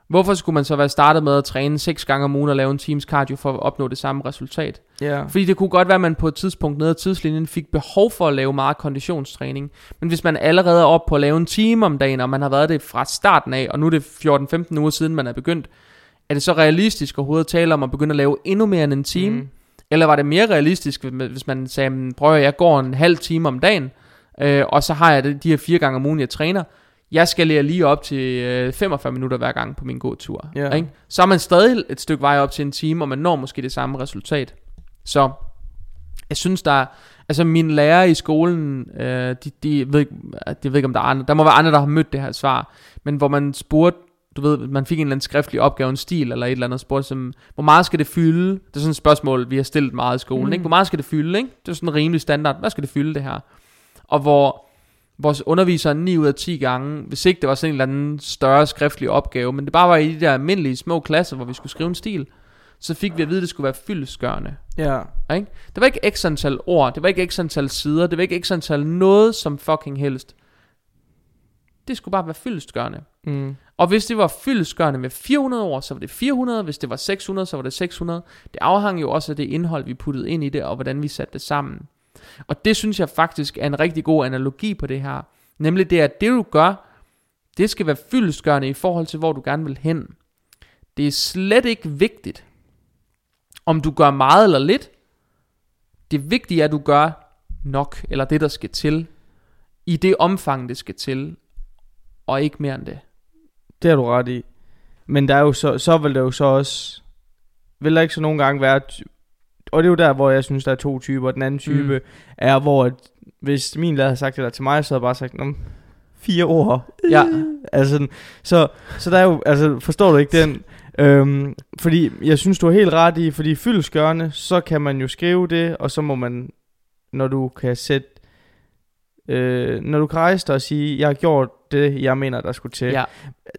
[0.08, 2.70] hvorfor skulle man så være startet med at træne 6 gange om ugen og lave
[2.70, 4.80] en times cardio for at opnå det samme resultat?
[5.00, 5.22] Ja.
[5.22, 8.10] Fordi det kunne godt være, at man på et tidspunkt nede ad tidslinjen fik behov
[8.10, 9.70] for at lave meget konditionstræning.
[10.00, 12.42] Men hvis man allerede er oppe på at lave en time om dagen, og man
[12.42, 14.02] har været det fra starten af, og nu er det
[14.74, 15.68] 14-15 uger siden, man er begyndt,
[16.28, 18.92] er det så realistisk overhovedet at tale om at begynde at lave endnu mere end
[18.92, 19.40] en time?
[19.40, 19.48] Mm.
[19.90, 23.18] Eller var det mere realistisk, hvis man sagde, "Men prøv at jeg går en halv
[23.18, 23.90] time om dagen,
[24.40, 26.64] øh, og så har jeg det, de her fire gange om ugen, jeg træner.
[27.12, 30.48] Jeg skal lære lige op til øh, 45 minutter hver gang på min gåtur.
[30.54, 30.70] Ja.
[30.70, 30.88] Ikke?
[31.08, 33.62] Så er man stadig et stykke vej op til en time, og man når måske
[33.62, 34.54] det samme resultat.
[35.04, 35.30] Så
[36.28, 36.86] jeg synes, der er,
[37.28, 40.12] altså mine lærere i skolen, øh, de, de ved, ikke,
[40.46, 42.20] jeg ved ikke, om der er andre, der må være andre, der har mødt det
[42.20, 42.72] her svar,
[43.04, 43.98] men hvor man spurgte,
[44.36, 46.80] du ved, man fik en eller anden skriftlig opgave, en stil eller et eller andet,
[46.80, 48.52] spurgte som, hvor meget skal det fylde?
[48.52, 50.52] Det er sådan et spørgsmål, vi har stillet meget i skolen, mm.
[50.52, 50.62] ikke?
[50.62, 51.50] Hvor meget skal det fylde, ikke?
[51.66, 53.40] Det er sådan en rimelig standard, hvad skal det fylde det her?
[54.08, 54.66] Og hvor
[55.18, 58.18] vores undervisere 9 ud af 10 gange, hvis ikke det var sådan en eller anden
[58.18, 61.54] større skriftlig opgave, men det bare var i de der almindelige små klasser, hvor vi
[61.54, 62.26] skulle skrive en stil,
[62.78, 64.56] så fik vi at vide, at det skulle være fyldesgørende.
[64.78, 65.00] Ja.
[65.34, 65.46] Ikke?
[65.74, 68.40] Det var ikke x antal ord, det var ikke x antal sider, det var ikke
[68.40, 70.36] x antal noget som fucking helst.
[71.88, 73.00] Det skulle bare være fyldestgørende.
[73.24, 73.56] Mm.
[73.76, 76.62] Og hvis det var fyldestgørende med 400 ord, så var det 400.
[76.62, 78.22] Hvis det var 600, så var det 600.
[78.44, 81.08] Det afhang jo også af det indhold, vi puttede ind i det, og hvordan vi
[81.08, 81.88] satte det sammen.
[82.46, 85.22] Og det synes jeg faktisk er en rigtig god analogi på det her.
[85.58, 86.86] Nemlig det, at det du gør,
[87.56, 90.16] det skal være fyldestgørende i forhold til, hvor du gerne vil hen.
[90.96, 92.44] Det er slet ikke vigtigt,
[93.66, 94.90] om du gør meget eller lidt.
[96.10, 97.10] Det vigtige er, at du gør
[97.64, 99.06] nok, eller det, der skal til,
[99.86, 101.36] i det omfang, det skal til,
[102.26, 102.98] og ikke mere end det.
[103.82, 104.44] Det har du ret i.
[105.06, 107.02] Men der er jo så, så vil der jo så også,
[107.80, 108.80] vil der ikke så nogle gange være,
[109.72, 111.30] og det er jo der, hvor jeg synes, der er to typer.
[111.30, 112.04] Den anden type mm.
[112.38, 112.90] er, hvor
[113.40, 115.52] hvis min lærer havde sagt det der til mig, så havde jeg bare sagt, "Nå,
[116.26, 116.94] fire ord.
[117.10, 117.24] Ja.
[117.72, 118.06] Altså,
[118.42, 120.62] så, så der er jo, altså, forstår du ikke den?
[120.98, 125.08] Øhm, fordi jeg synes, du har helt ret i, fordi fyldeskørende, så kan man jo
[125.08, 126.50] skrive det, og så må man,
[127.12, 128.08] når du kan sætte,
[129.28, 132.52] øh, når du kan rejse dig og sige, jeg har gjort det, jeg mener, der
[132.52, 133.04] skulle til Ja,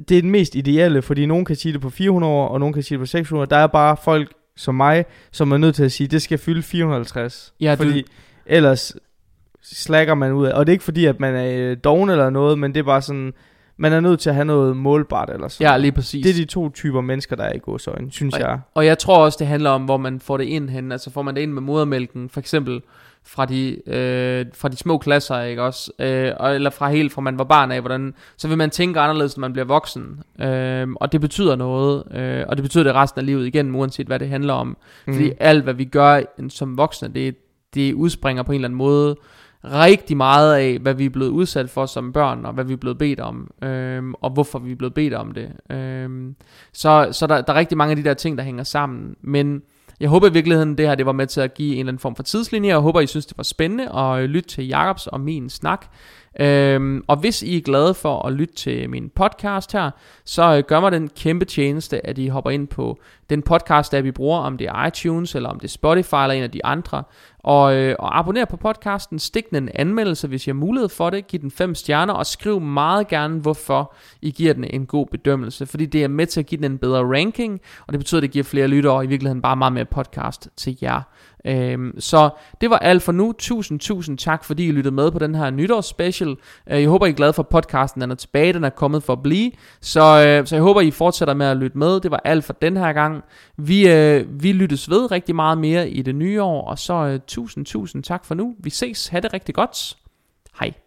[0.09, 2.73] det er den mest ideelle, fordi nogen kan sige det på 400 år, og nogen
[2.73, 3.49] kan sige det på 600.
[3.49, 6.61] Der er bare folk som mig, som er nødt til at sige, det skal fylde
[6.61, 7.53] 450.
[7.59, 8.05] Ja, du- fordi
[8.45, 8.93] ellers
[9.61, 10.53] slækker man ud af.
[10.53, 12.83] Og det er ikke fordi, at man er øh, doven eller noget, men det er
[12.83, 13.33] bare sådan,
[13.77, 15.71] man er nødt til at have noget målbart eller sådan.
[15.71, 16.23] ja lige præcis.
[16.23, 18.59] Det er de to typer mennesker, der er i godsøjne, synes Og- jeg.
[18.73, 20.91] Og jeg tror også, det handler om, hvor man får det ind hen.
[20.91, 22.81] Altså får man det ind med modermælken, for eksempel
[23.28, 25.91] fra de, øh, fra de små klasser, ikke også?
[25.99, 28.99] Øh, og, eller fra helt fra man var barn af, hvordan, så vil man tænke
[28.99, 30.23] anderledes, når man bliver voksen.
[30.41, 34.07] Øh, og det betyder noget, øh, og det betyder det resten af livet igen, uanset
[34.07, 34.78] hvad det handler om.
[35.07, 35.13] Mm.
[35.13, 37.36] Fordi alt, hvad vi gør som voksne, det,
[37.73, 39.15] det udspringer på en eller anden måde
[39.63, 42.78] rigtig meget af, hvad vi er blevet udsat for som børn, og hvad vi er
[42.78, 45.51] blevet bedt om, øhm, og hvorfor vi er blevet bedt om det.
[45.69, 46.36] Øhm,
[46.73, 49.15] så så der, der er rigtig mange af de der ting, der hænger sammen.
[49.21, 49.61] Men
[49.99, 51.99] jeg håber i virkeligheden, det her det var med til at give en eller anden
[51.99, 52.69] form for tidslinje.
[52.69, 55.85] Jeg håber, I synes, det var spændende at lytte til Jakobs og min snak.
[56.39, 59.91] Øhm, og hvis I er glade for at lytte til min podcast her,
[60.25, 64.01] så øh, gør mig den kæmpe tjeneste, at I hopper ind på den podcast, der
[64.01, 66.65] vi bruger, om det er iTunes, eller om det er Spotify, eller en af de
[66.65, 67.03] andre,
[67.47, 71.09] og, øh, og abonner på podcasten, stik den en anmeldelse, hvis I har mulighed for
[71.09, 75.07] det, giv den fem stjerner, og skriv meget gerne, hvorfor I giver den en god
[75.07, 78.19] bedømmelse, fordi det er med til at give den en bedre ranking, og det betyder,
[78.19, 81.01] at det giver flere lyttere, og i virkeligheden bare meget mere podcast til jer.
[81.45, 82.29] Øhm, så
[82.61, 83.33] det var alt for nu.
[83.39, 86.35] Tusind, tusind tak, fordi I lyttede med på den her nytårsspecial.
[86.69, 88.01] Øh, jeg håber, I er glade for podcasten.
[88.01, 89.51] Den er tilbage, den er kommet for at blive.
[89.81, 91.99] Så, øh, så jeg håber, I fortsætter med at lytte med.
[91.99, 93.23] Det var alt for den her gang.
[93.57, 96.67] Vi, øh, vi lyttes ved rigtig meget mere i det nye år.
[96.67, 98.55] Og så øh, tusind, tusind tak for nu.
[98.59, 99.07] Vi ses.
[99.07, 99.97] Ha' det rigtig godt.
[100.59, 100.86] Hej.